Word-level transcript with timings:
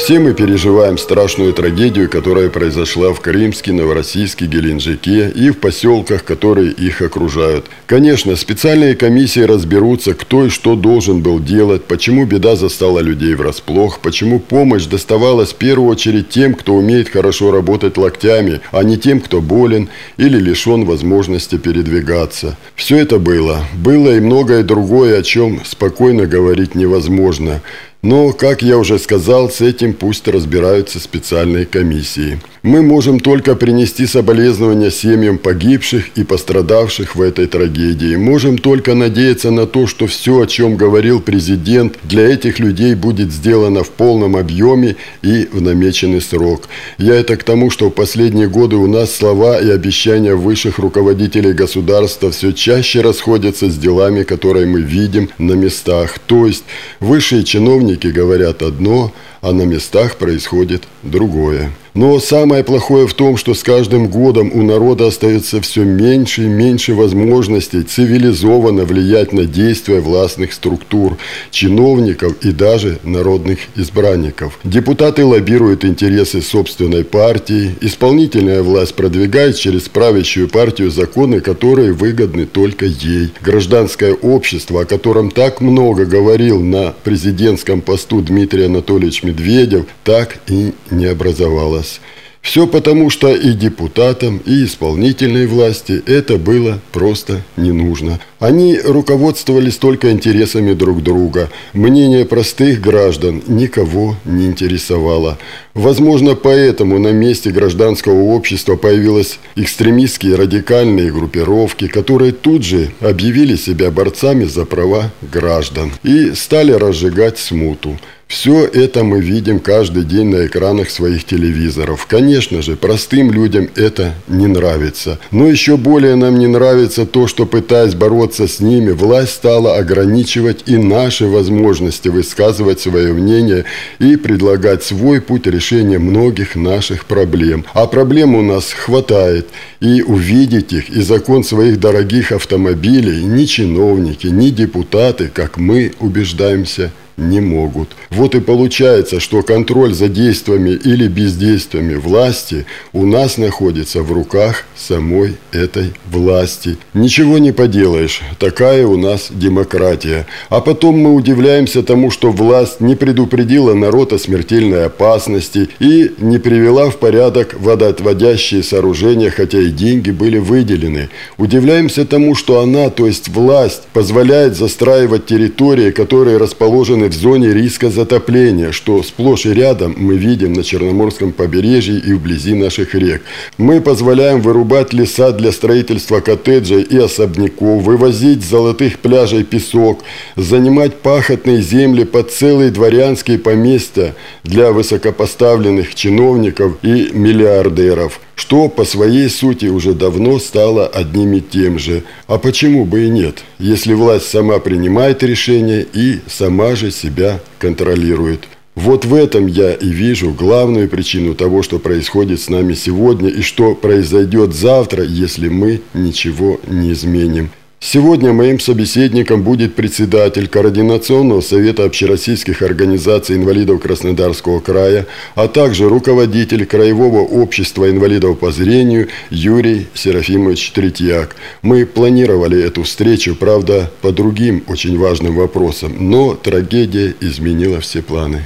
Все 0.00 0.18
мы 0.18 0.34
переживаем 0.34 0.98
страшную 0.98 1.52
трагедию, 1.52 2.08
которая 2.08 2.48
произошла 2.48 3.12
в 3.12 3.20
Крымске, 3.20 3.72
Новороссийске, 3.72 4.46
Геленджике 4.46 5.30
и 5.30 5.50
в 5.50 5.58
поселках, 5.58 6.24
которые 6.24 6.72
их 6.72 7.02
окружают. 7.02 7.66
Конечно, 7.86 8.34
специальные 8.34 8.96
комиссии 8.96 9.40
разберутся, 9.40 10.14
кто 10.14 10.46
и 10.46 10.48
что 10.48 10.74
должен 10.74 11.22
был 11.22 11.38
делать, 11.38 11.84
почему 11.84 12.26
беда 12.26 12.56
застала 12.56 13.00
людей 13.00 13.34
врасплох, 13.34 14.00
почему 14.00 14.40
помощь 14.40 14.86
доставалась 14.86 15.52
в 15.52 15.56
первую 15.56 15.90
очередь 15.90 16.30
тем, 16.30 16.54
кто 16.54 16.74
умеет 16.74 17.08
хорошо 17.08 17.52
работать 17.52 17.96
локтями, 17.96 18.60
а 18.72 18.82
не 18.82 18.96
тем, 18.96 19.20
кто 19.20 19.40
болен 19.40 19.90
или 20.16 20.38
лишен 20.38 20.86
возможности 20.86 21.56
передвигаться. 21.56 22.56
Все 22.74 22.96
это 22.96 23.18
было. 23.18 23.60
Было 23.74 24.16
и 24.16 24.20
много 24.20 24.40
многое 24.50 24.64
другое, 24.64 25.18
о 25.20 25.22
чем 25.22 25.60
спокойно 25.64 26.26
говорить 26.26 26.74
невозможно. 26.74 27.60
Но, 28.02 28.32
как 28.32 28.62
я 28.62 28.78
уже 28.78 28.98
сказал, 28.98 29.50
с 29.50 29.60
этим 29.60 29.92
пусть 29.92 30.26
разбираются 30.26 30.98
специальные 30.98 31.66
комиссии. 31.66 32.40
Мы 32.62 32.82
можем 32.82 33.20
только 33.20 33.54
принести 33.54 34.06
соболезнования 34.06 34.90
семьям 34.90 35.36
погибших 35.36 36.08
и 36.14 36.24
пострадавших 36.24 37.14
в 37.14 37.20
этой 37.20 37.46
трагедии. 37.46 38.16
Можем 38.16 38.56
только 38.58 38.94
надеяться 38.94 39.50
на 39.50 39.66
то, 39.66 39.86
что 39.86 40.06
все, 40.06 40.40
о 40.40 40.46
чем 40.46 40.76
говорил 40.76 41.20
президент, 41.20 41.98
для 42.02 42.26
этих 42.28 42.58
людей 42.58 42.94
будет 42.94 43.32
сделано 43.32 43.82
в 43.82 43.90
полном 43.90 44.36
объеме 44.36 44.96
и 45.22 45.48
в 45.52 45.60
намеченный 45.60 46.22
срок. 46.22 46.68
Я 46.96 47.14
это 47.14 47.36
к 47.36 47.44
тому, 47.44 47.70
что 47.70 47.88
в 47.88 47.94
последние 47.94 48.48
годы 48.48 48.76
у 48.76 48.86
нас 48.86 49.14
слова 49.14 49.58
и 49.58 49.70
обещания 49.70 50.34
высших 50.34 50.78
руководителей 50.78 51.52
государства 51.52 52.30
все 52.30 52.52
чаще 52.52 53.02
расходятся 53.02 53.70
с 53.70 53.76
делами, 53.76 54.22
которые 54.22 54.66
мы 54.66 54.80
видим 54.80 55.30
на 55.38 55.52
местах. 55.52 56.18
То 56.18 56.46
есть 56.46 56.64
высшие 57.00 57.44
чиновники 57.44 57.89
говорят 58.10 58.62
одно, 58.62 59.12
а 59.40 59.52
на 59.52 59.62
местах 59.62 60.16
происходит 60.16 60.84
другое. 61.02 61.70
Но 61.94 62.20
самое 62.20 62.62
плохое 62.62 63.08
в 63.08 63.14
том, 63.14 63.36
что 63.36 63.52
с 63.54 63.62
каждым 63.62 64.08
годом 64.08 64.52
у 64.54 64.62
народа 64.62 65.08
остается 65.08 65.60
все 65.60 65.82
меньше 65.82 66.44
и 66.44 66.48
меньше 66.48 66.94
возможностей 66.94 67.82
цивилизованно 67.82 68.84
влиять 68.84 69.32
на 69.32 69.44
действия 69.44 70.00
властных 70.00 70.52
структур, 70.52 71.16
чиновников 71.50 72.34
и 72.42 72.52
даже 72.52 72.98
народных 73.02 73.58
избранников. 73.74 74.58
Депутаты 74.62 75.24
лоббируют 75.24 75.84
интересы 75.84 76.42
собственной 76.42 77.04
партии, 77.04 77.74
исполнительная 77.80 78.62
власть 78.62 78.94
продвигает 78.94 79.56
через 79.56 79.88
правящую 79.88 80.48
партию 80.48 80.90
законы, 80.90 81.40
которые 81.40 81.92
выгодны 81.92 82.46
только 82.46 82.86
ей. 82.86 83.32
Гражданское 83.40 84.12
общество, 84.12 84.82
о 84.82 84.84
котором 84.84 85.30
так 85.30 85.60
много 85.60 86.04
говорил 86.04 86.60
на 86.60 86.94
президентском 87.02 87.80
посту 87.80 88.20
Дмитрий 88.22 88.64
Анатольевич 88.64 89.24
Медведев, 89.24 89.86
так 90.04 90.38
и 90.48 90.72
не 90.90 91.06
образовалось 91.06 91.79
нас. 91.80 92.00
Все 92.42 92.66
потому, 92.66 93.10
что 93.10 93.34
и 93.34 93.52
депутатам, 93.52 94.40
и 94.46 94.64
исполнительной 94.64 95.46
власти 95.46 96.02
это 96.06 96.38
было 96.38 96.80
просто 96.90 97.42
не 97.58 97.70
нужно. 97.70 98.18
Они 98.38 98.78
руководствовались 98.82 99.76
только 99.76 100.10
интересами 100.10 100.72
друг 100.72 101.02
друга. 101.02 101.50
Мнение 101.74 102.24
простых 102.24 102.80
граждан 102.80 103.42
никого 103.46 104.16
не 104.24 104.46
интересовало. 104.46 105.38
Возможно, 105.74 106.34
поэтому 106.34 106.98
на 106.98 107.12
месте 107.12 107.50
гражданского 107.50 108.22
общества 108.22 108.76
появились 108.76 109.38
экстремистские 109.54 110.36
радикальные 110.36 111.12
группировки, 111.12 111.88
которые 111.88 112.32
тут 112.32 112.64
же 112.64 112.90
объявили 113.00 113.56
себя 113.56 113.90
борцами 113.90 114.44
за 114.44 114.64
права 114.64 115.12
граждан 115.20 115.92
и 116.02 116.32
стали 116.32 116.72
разжигать 116.72 117.38
смуту. 117.38 117.98
Все 118.30 118.64
это 118.64 119.02
мы 119.02 119.20
видим 119.20 119.58
каждый 119.58 120.04
день 120.04 120.26
на 120.26 120.46
экранах 120.46 120.90
своих 120.90 121.24
телевизоров. 121.24 122.06
Конечно 122.06 122.62
же, 122.62 122.76
простым 122.76 123.32
людям 123.32 123.68
это 123.74 124.14
не 124.28 124.46
нравится. 124.46 125.18
Но 125.32 125.48
еще 125.48 125.76
более 125.76 126.14
нам 126.14 126.38
не 126.38 126.46
нравится 126.46 127.06
то, 127.06 127.26
что 127.26 127.44
пытаясь 127.44 127.96
бороться 127.96 128.46
с 128.46 128.60
ними, 128.60 128.92
власть 128.92 129.32
стала 129.32 129.78
ограничивать 129.78 130.62
и 130.66 130.76
наши 130.76 131.26
возможности 131.26 132.06
высказывать 132.08 132.78
свое 132.78 133.12
мнение 133.12 133.64
и 133.98 134.14
предлагать 134.14 134.84
свой 134.84 135.20
путь 135.20 135.48
решения 135.48 135.98
многих 135.98 136.54
наших 136.54 137.06
проблем. 137.06 137.64
А 137.74 137.88
проблем 137.88 138.36
у 138.36 138.42
нас 138.42 138.72
хватает. 138.72 139.48
И 139.80 140.02
увидеть 140.02 140.72
их 140.72 140.88
и 140.88 141.02
закон 141.02 141.42
своих 141.42 141.80
дорогих 141.80 142.30
автомобилей 142.30 143.24
ни 143.24 143.44
чиновники, 143.46 144.28
ни 144.28 144.50
депутаты, 144.50 145.28
как 145.34 145.58
мы 145.58 145.92
убеждаемся, 145.98 146.92
не 147.20 147.40
могут. 147.40 147.90
Вот 148.10 148.34
и 148.34 148.40
получается, 148.40 149.20
что 149.20 149.42
контроль 149.42 149.94
за 149.94 150.08
действиями 150.08 150.70
или 150.70 151.06
бездействиями 151.06 151.94
власти 151.94 152.66
у 152.92 153.06
нас 153.06 153.38
находится 153.38 154.02
в 154.02 154.12
руках 154.12 154.64
самой 154.76 155.36
этой 155.52 155.92
власти. 156.10 156.78
Ничего 156.94 157.38
не 157.38 157.52
поделаешь, 157.52 158.22
такая 158.38 158.86
у 158.86 158.96
нас 158.96 159.28
демократия. 159.30 160.26
А 160.48 160.60
потом 160.60 160.98
мы 160.98 161.14
удивляемся 161.14 161.82
тому, 161.82 162.10
что 162.10 162.30
власть 162.30 162.80
не 162.80 162.96
предупредила 162.96 163.74
народ 163.74 164.12
о 164.12 164.18
смертельной 164.18 164.86
опасности 164.86 165.68
и 165.78 166.12
не 166.18 166.38
привела 166.38 166.90
в 166.90 166.96
порядок 166.96 167.54
водоотводящие 167.58 168.62
сооружения, 168.62 169.30
хотя 169.30 169.60
и 169.60 169.70
деньги 169.70 170.10
были 170.10 170.38
выделены. 170.38 171.10
Удивляемся 171.36 172.06
тому, 172.06 172.34
что 172.34 172.60
она, 172.60 172.88
то 172.90 173.06
есть 173.06 173.28
власть, 173.28 173.82
позволяет 173.92 174.56
застраивать 174.56 175.26
территории, 175.26 175.90
которые 175.90 176.38
расположены 176.38 177.09
в 177.10 177.14
зоне 177.14 177.52
риска 177.52 177.90
затопления, 177.90 178.72
что 178.72 179.02
сплошь 179.02 179.46
и 179.46 179.52
рядом 179.52 179.94
мы 179.96 180.16
видим 180.16 180.52
на 180.52 180.62
Черноморском 180.62 181.32
побережье 181.32 181.98
и 181.98 182.12
вблизи 182.12 182.54
наших 182.54 182.94
рек. 182.94 183.22
Мы 183.58 183.80
позволяем 183.80 184.40
вырубать 184.40 184.92
леса 184.92 185.32
для 185.32 185.52
строительства 185.52 186.20
коттеджей 186.20 186.82
и 186.82 186.96
особняков, 186.98 187.82
вывозить 187.82 188.44
с 188.44 188.48
золотых 188.48 188.98
пляжей 188.98 189.44
песок, 189.44 190.04
занимать 190.36 190.96
пахотные 190.96 191.60
земли 191.60 192.04
под 192.04 192.30
целые 192.30 192.70
дворянские 192.70 193.38
поместья 193.38 194.14
для 194.44 194.72
высокопоставленных 194.72 195.94
чиновников 195.94 196.74
и 196.82 197.10
миллиардеров– 197.12 198.20
что 198.40 198.70
по 198.70 198.86
своей 198.86 199.28
сути 199.28 199.66
уже 199.66 199.92
давно 199.92 200.38
стало 200.38 200.86
одним 200.86 201.34
и 201.34 201.40
тем 201.42 201.78
же. 201.78 202.04
А 202.26 202.38
почему 202.38 202.86
бы 202.86 203.04
и 203.04 203.10
нет, 203.10 203.44
если 203.58 203.92
власть 203.92 204.28
сама 204.28 204.60
принимает 204.60 205.22
решения 205.22 205.86
и 205.92 206.20
сама 206.26 206.74
же 206.74 206.90
себя 206.90 207.40
контролирует? 207.58 208.48
Вот 208.74 209.04
в 209.04 209.14
этом 209.14 209.46
я 209.46 209.74
и 209.74 209.88
вижу 209.90 210.30
главную 210.30 210.88
причину 210.88 211.34
того, 211.34 211.62
что 211.62 211.78
происходит 211.78 212.40
с 212.40 212.48
нами 212.48 212.72
сегодня 212.72 213.28
и 213.28 213.42
что 213.42 213.74
произойдет 213.74 214.54
завтра, 214.54 215.04
если 215.04 215.48
мы 215.48 215.82
ничего 215.92 216.58
не 216.66 216.92
изменим. 216.92 217.50
Сегодня 217.82 218.34
моим 218.34 218.60
собеседником 218.60 219.42
будет 219.42 219.74
председатель 219.74 220.48
Координационного 220.48 221.40
совета 221.40 221.84
общероссийских 221.84 222.60
организаций 222.60 223.36
инвалидов 223.36 223.80
Краснодарского 223.80 224.60
края, 224.60 225.06
а 225.34 225.48
также 225.48 225.88
руководитель 225.88 226.66
Краевого 226.66 227.20
общества 227.20 227.90
инвалидов 227.90 228.38
по 228.38 228.52
зрению 228.52 229.08
Юрий 229.30 229.86
Серафимович 229.94 230.72
Третьяк. 230.72 231.36
Мы 231.62 231.86
планировали 231.86 232.62
эту 232.62 232.82
встречу, 232.82 233.34
правда, 233.34 233.90
по 234.02 234.12
другим 234.12 234.62
очень 234.66 234.98
важным 234.98 235.34
вопросам, 235.36 235.94
но 235.98 236.34
трагедия 236.34 237.14
изменила 237.20 237.80
все 237.80 238.02
планы. 238.02 238.44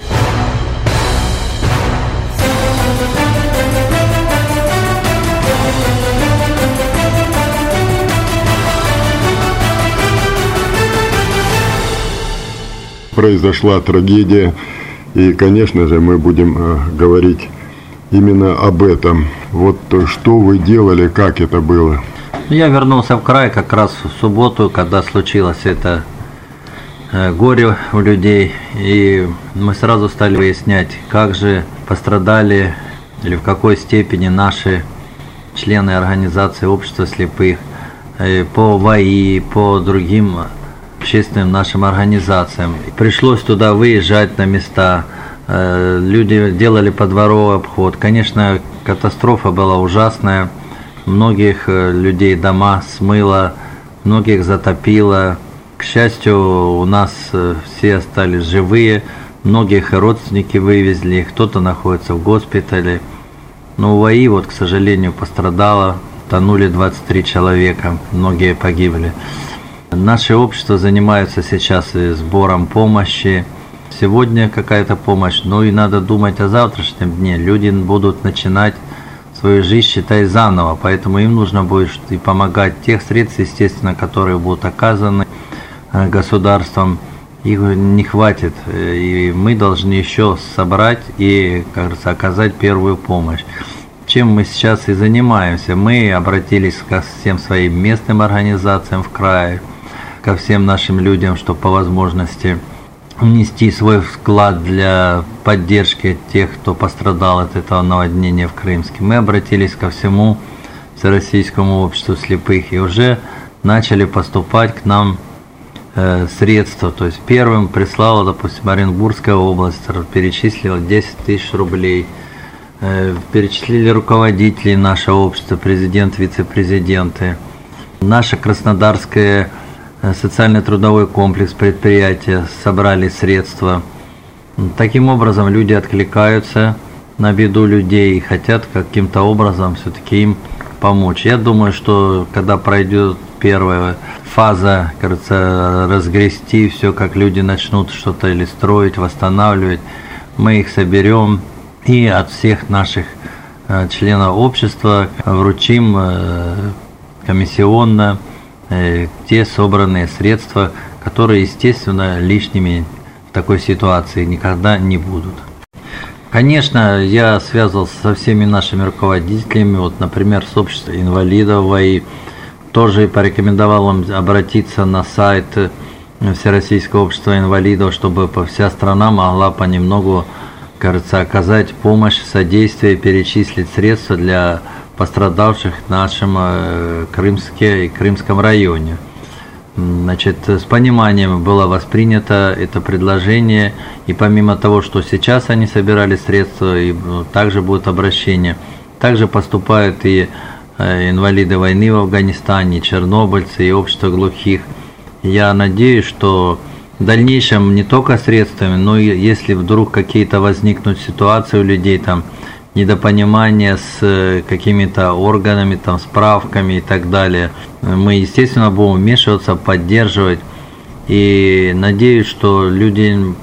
Произошла 13.15 13.81
трагедия, 13.81 14.55
и, 15.15 15.33
конечно 15.33 15.87
же, 15.87 16.01
мы 16.01 16.19
будем 16.19 16.57
э, 16.59 16.79
говорить 16.99 17.49
именно 18.11 18.55
об 18.55 18.83
этом. 18.83 19.29
Вот 19.53 19.79
что 20.07 20.39
вы 20.39 20.59
делали, 20.59 21.09
как 21.09 21.41
это 21.41 21.61
было? 21.61 22.03
Я 22.49 22.69
вернулся 22.69 23.17
в 23.17 23.23
край 23.23 23.51
как 23.51 23.73
раз 23.73 23.93
в 24.03 24.21
субботу, 24.21 24.69
когда 24.69 25.03
случилось 25.03 25.61
это 25.65 26.05
э, 27.13 27.33
горе 27.33 27.77
у 27.93 28.01
людей, 28.01 28.53
и 28.79 29.27
мы 29.55 29.75
сразу 29.75 30.09
стали 30.09 30.37
выяснять, 30.37 30.91
как 31.09 31.35
же 31.35 31.65
пострадали 31.87 32.75
или 33.23 33.37
в 33.37 33.43
какой 33.43 33.77
степени 33.77 34.29
наши 34.29 34.85
члены 35.55 35.93
организации 35.93 36.67
общества 36.67 37.07
слепых 37.07 37.59
э, 38.19 38.45
по 38.45 38.77
ВАИ, 38.77 39.41
по 39.41 39.79
другим 39.79 40.37
общественным 41.05 41.53
нашим 41.53 41.85
организациям. 41.85 42.77
Пришлось 42.97 43.43
туда 43.43 43.75
выезжать 43.75 44.39
на 44.39 44.47
места, 44.47 45.05
э, 45.47 45.99
люди 46.01 46.51
делали 46.51 46.89
подворовый 46.89 47.57
обход. 47.57 47.99
Конечно, 47.99 48.59
катастрофа 48.85 49.51
была 49.51 49.77
ужасная, 49.77 50.49
многих 51.05 51.69
э, 51.69 51.93
людей 51.93 52.37
дома 52.37 52.83
смыло, 52.97 53.53
многих 54.05 54.45
затопило. 54.45 55.37
К 55.77 55.83
счастью, 55.83 56.39
у 56.81 56.87
нас 56.87 57.13
все 57.67 57.97
остались 57.97 58.45
живые, 58.45 59.03
многих 59.43 59.93
родственники 59.93 60.57
вывезли, 60.57 61.27
кто-то 61.29 61.61
находится 61.61 62.15
в 62.15 62.23
госпитале. 62.23 63.03
Но 63.77 64.01
УАИ, 64.01 64.29
вот, 64.29 64.47
к 64.47 64.53
сожалению, 64.53 65.13
пострадало, 65.13 65.99
тонули 66.31 66.69
23 66.69 67.25
человека, 67.25 67.99
многие 68.11 68.55
погибли. 68.55 69.13
Наше 69.95 70.35
общество 70.35 70.77
занимается 70.77 71.43
сейчас 71.43 71.95
и 71.95 72.11
сбором 72.11 72.67
помощи. 72.67 73.45
Сегодня 74.01 74.49
какая-то 74.49 74.97
помощь, 74.97 75.43
ну 75.45 75.63
и 75.63 75.71
надо 75.71 76.01
думать 76.01 76.41
о 76.41 76.49
завтрашнем 76.49 77.13
дне. 77.13 77.37
Люди 77.37 77.71
будут 77.71 78.25
начинать 78.25 78.75
свою 79.39 79.63
жизнь, 79.63 79.87
считай, 79.87 80.25
заново, 80.25 80.77
поэтому 80.81 81.19
им 81.19 81.35
нужно 81.35 81.63
будет 81.63 82.01
и 82.11 82.17
помогать 82.17 82.81
тех 82.83 83.03
средств, 83.03 83.39
естественно, 83.39 83.95
которые 83.95 84.39
будут 84.39 84.65
оказаны 84.65 85.27
э, 85.93 86.09
государством. 86.09 86.99
Их 87.45 87.61
не 87.61 88.03
хватит, 88.03 88.55
э, 88.67 88.97
и 88.97 89.33
мы 89.33 89.55
должны 89.55 89.93
еще 89.93 90.37
собрать 90.57 91.03
и, 91.19 91.65
как 91.73 91.85
говорится, 91.85 92.11
оказать 92.11 92.55
первую 92.55 92.97
помощь 92.97 93.45
чем 94.07 94.29
мы 94.29 94.45
сейчас 94.45 94.89
и 94.89 94.93
занимаемся. 94.93 95.75
Мы 95.77 96.13
обратились 96.13 96.77
ко 96.89 97.03
всем 97.03 97.39
своим 97.39 97.81
местным 97.81 98.21
организациям 98.21 99.03
в 99.03 99.09
крае, 99.09 99.63
ко 100.25 100.37
всем 100.37 100.65
нашим 100.65 101.01
людям, 101.01 101.37
чтобы 101.37 101.61
по 101.61 101.69
возможности 101.69 102.59
внести 103.21 103.71
свой 103.71 104.01
вклад 104.01 104.65
для 104.65 105.23
поддержки 105.45 106.17
тех, 106.33 106.55
кто 106.55 106.75
пострадал 106.75 107.41
от 107.41 107.57
этого 107.57 107.83
наводнения 107.83 108.49
в 108.49 108.55
Крымске. 108.55 108.97
Мы 109.01 109.17
обратились 109.17 109.75
ко 109.75 109.91
всему 109.91 110.39
Всероссийскому 110.97 111.83
обществу 111.83 112.17
слепых 112.17 112.73
и 112.73 112.79
уже 112.79 113.19
начали 113.63 114.07
поступать 114.07 114.75
к 114.75 114.87
нам 114.87 115.19
э, 115.95 116.27
средства. 116.39 116.91
То 116.91 117.05
есть 117.05 117.21
первым 117.27 117.69
прислала, 117.69 118.25
допустим, 118.25 118.71
Оренбургская 118.71 119.35
область, 119.35 119.83
перечислила 120.13 120.79
10 120.79 121.19
тысяч 121.27 121.53
рублей. 121.53 122.07
Э, 122.81 123.15
перечислили 123.31 123.91
руководители 123.91 124.75
нашего 124.75 125.17
общества, 125.17 125.57
президент, 125.57 126.19
вице-президенты. 126.19 127.37
Наша 128.01 128.39
Краснодарская 128.39 129.51
Э, 129.51 129.64
социально-трудовой 130.13 131.07
комплекс 131.07 131.53
предприятия 131.53 132.47
собрали 132.63 133.09
средства. 133.09 133.83
Таким 134.77 135.09
образом 135.09 135.49
люди 135.49 135.73
откликаются 135.73 136.77
на 137.17 137.33
беду 137.33 137.65
людей 137.65 138.17
и 138.17 138.21
хотят 138.21 138.67
каким-то 138.73 139.23
образом 139.23 139.77
все-таки 139.77 140.23
им 140.23 140.37
помочь. 140.81 141.25
Я 141.25 141.39
думаю, 141.39 141.73
что 141.73 142.27
когда 142.35 142.59
пройдет 142.59 143.17
первая 143.39 143.97
фаза, 144.25 144.93
кажется, 145.01 145.87
разгрести 145.89 146.69
все, 146.69 146.93
как 146.93 147.17
люди 147.17 147.41
начнут 147.41 147.91
что-то 147.91 148.29
или 148.29 148.45
строить, 148.45 148.99
восстанавливать, 148.99 149.81
мы 150.37 150.61
их 150.61 150.69
соберем 150.69 151.41
и 151.85 152.07
от 152.07 152.31
всех 152.31 152.69
наших 152.69 153.07
э, 153.69 153.89
членов 153.89 154.37
общества 154.37 155.09
вручим 155.25 155.95
э, 155.97 156.71
комиссионно 157.27 158.19
Э, 158.19 158.34
те 159.29 159.45
собранные 159.45 160.09
средства, 160.09 160.73
которые, 161.03 161.43
естественно, 161.43 162.19
лишними 162.21 162.85
в 163.31 163.33
такой 163.33 163.59
ситуации 163.59 164.25
никогда 164.25 164.79
не 164.79 164.97
будут. 164.97 165.35
Конечно, 166.31 167.05
я 167.05 167.39
связывался 167.41 167.95
со 168.03 168.15
всеми 168.15 168.45
нашими 168.45 168.83
руководителями, 168.83 169.77
вот, 169.77 170.01
например, 170.01 170.45
с 170.45 170.57
обществом 170.57 170.97
инвалидов 170.97 171.65
ВАИ, 171.67 172.03
тоже 172.73 173.07
порекомендовал 173.07 173.91
им 173.91 174.13
обратиться 174.13 174.85
на 174.85 175.05
сайт 175.05 175.45
Всероссийского 176.19 177.03
общества 177.03 177.39
инвалидов, 177.39 177.95
чтобы 177.95 178.29
вся 178.47 178.71
страна 178.71 179.11
могла 179.13 179.53
понемногу, 179.53 180.25
кажется, 180.79 181.21
оказать 181.21 181.73
помощь, 181.75 182.21
содействие, 182.23 182.97
перечислить 182.97 183.69
средства 183.73 184.17
для 184.17 184.63
пострадавших 184.97 185.75
в 185.87 185.91
нашем 185.91 186.37
э, 186.39 187.07
Крымске 187.11 187.87
и 187.87 187.89
Крымском 187.89 188.41
районе. 188.41 188.97
Значит, 189.77 190.49
с 190.49 190.63
пониманием 190.63 191.43
было 191.43 191.67
воспринято 191.67 192.55
это 192.57 192.81
предложение, 192.81 193.75
и 194.07 194.13
помимо 194.13 194.57
того, 194.57 194.83
что 194.83 195.03
сейчас 195.03 195.51
они 195.51 195.67
собирали 195.67 196.15
средства, 196.15 196.79
и 196.79 196.93
ну, 196.93 197.25
также 197.25 197.61
будет 197.61 197.89
обращение, 197.89 198.57
также 199.01 199.27
поступают 199.27 200.05
и 200.05 200.29
э, 200.79 201.11
инвалиды 201.11 201.59
войны 201.59 201.93
в 201.93 201.97
Афганистане, 201.97 202.81
чернобыльцы 202.81 203.67
и 203.67 203.73
общество 203.73 204.11
глухих. 204.11 204.61
Я 205.25 205.53
надеюсь, 205.55 206.05
что 206.05 206.61
в 207.01 207.05
дальнейшем 207.05 207.75
не 207.75 207.83
только 207.83 208.17
средствами, 208.17 208.77
но 208.77 208.97
и 208.97 209.19
если 209.19 209.55
вдруг 209.55 209.91
какие-то 209.91 210.41
возникнут 210.41 211.01
ситуации 211.01 211.59
у 211.59 211.65
людей 211.65 211.99
там, 211.99 212.23
недопонимание 212.75 213.77
с 213.77 213.99
э, 214.01 214.43
какими-то 214.49 215.13
органами, 215.13 215.77
там, 215.77 215.99
справками 215.99 216.75
и 216.75 216.81
так 216.81 217.09
далее. 217.09 217.51
Мы, 217.83 218.17
естественно, 218.17 218.71
будем 218.71 218.95
вмешиваться, 218.95 219.55
поддерживать. 219.55 220.41
И 221.07 221.73
надеюсь, 221.75 222.27
что 222.27 222.69
люди 222.69 223.35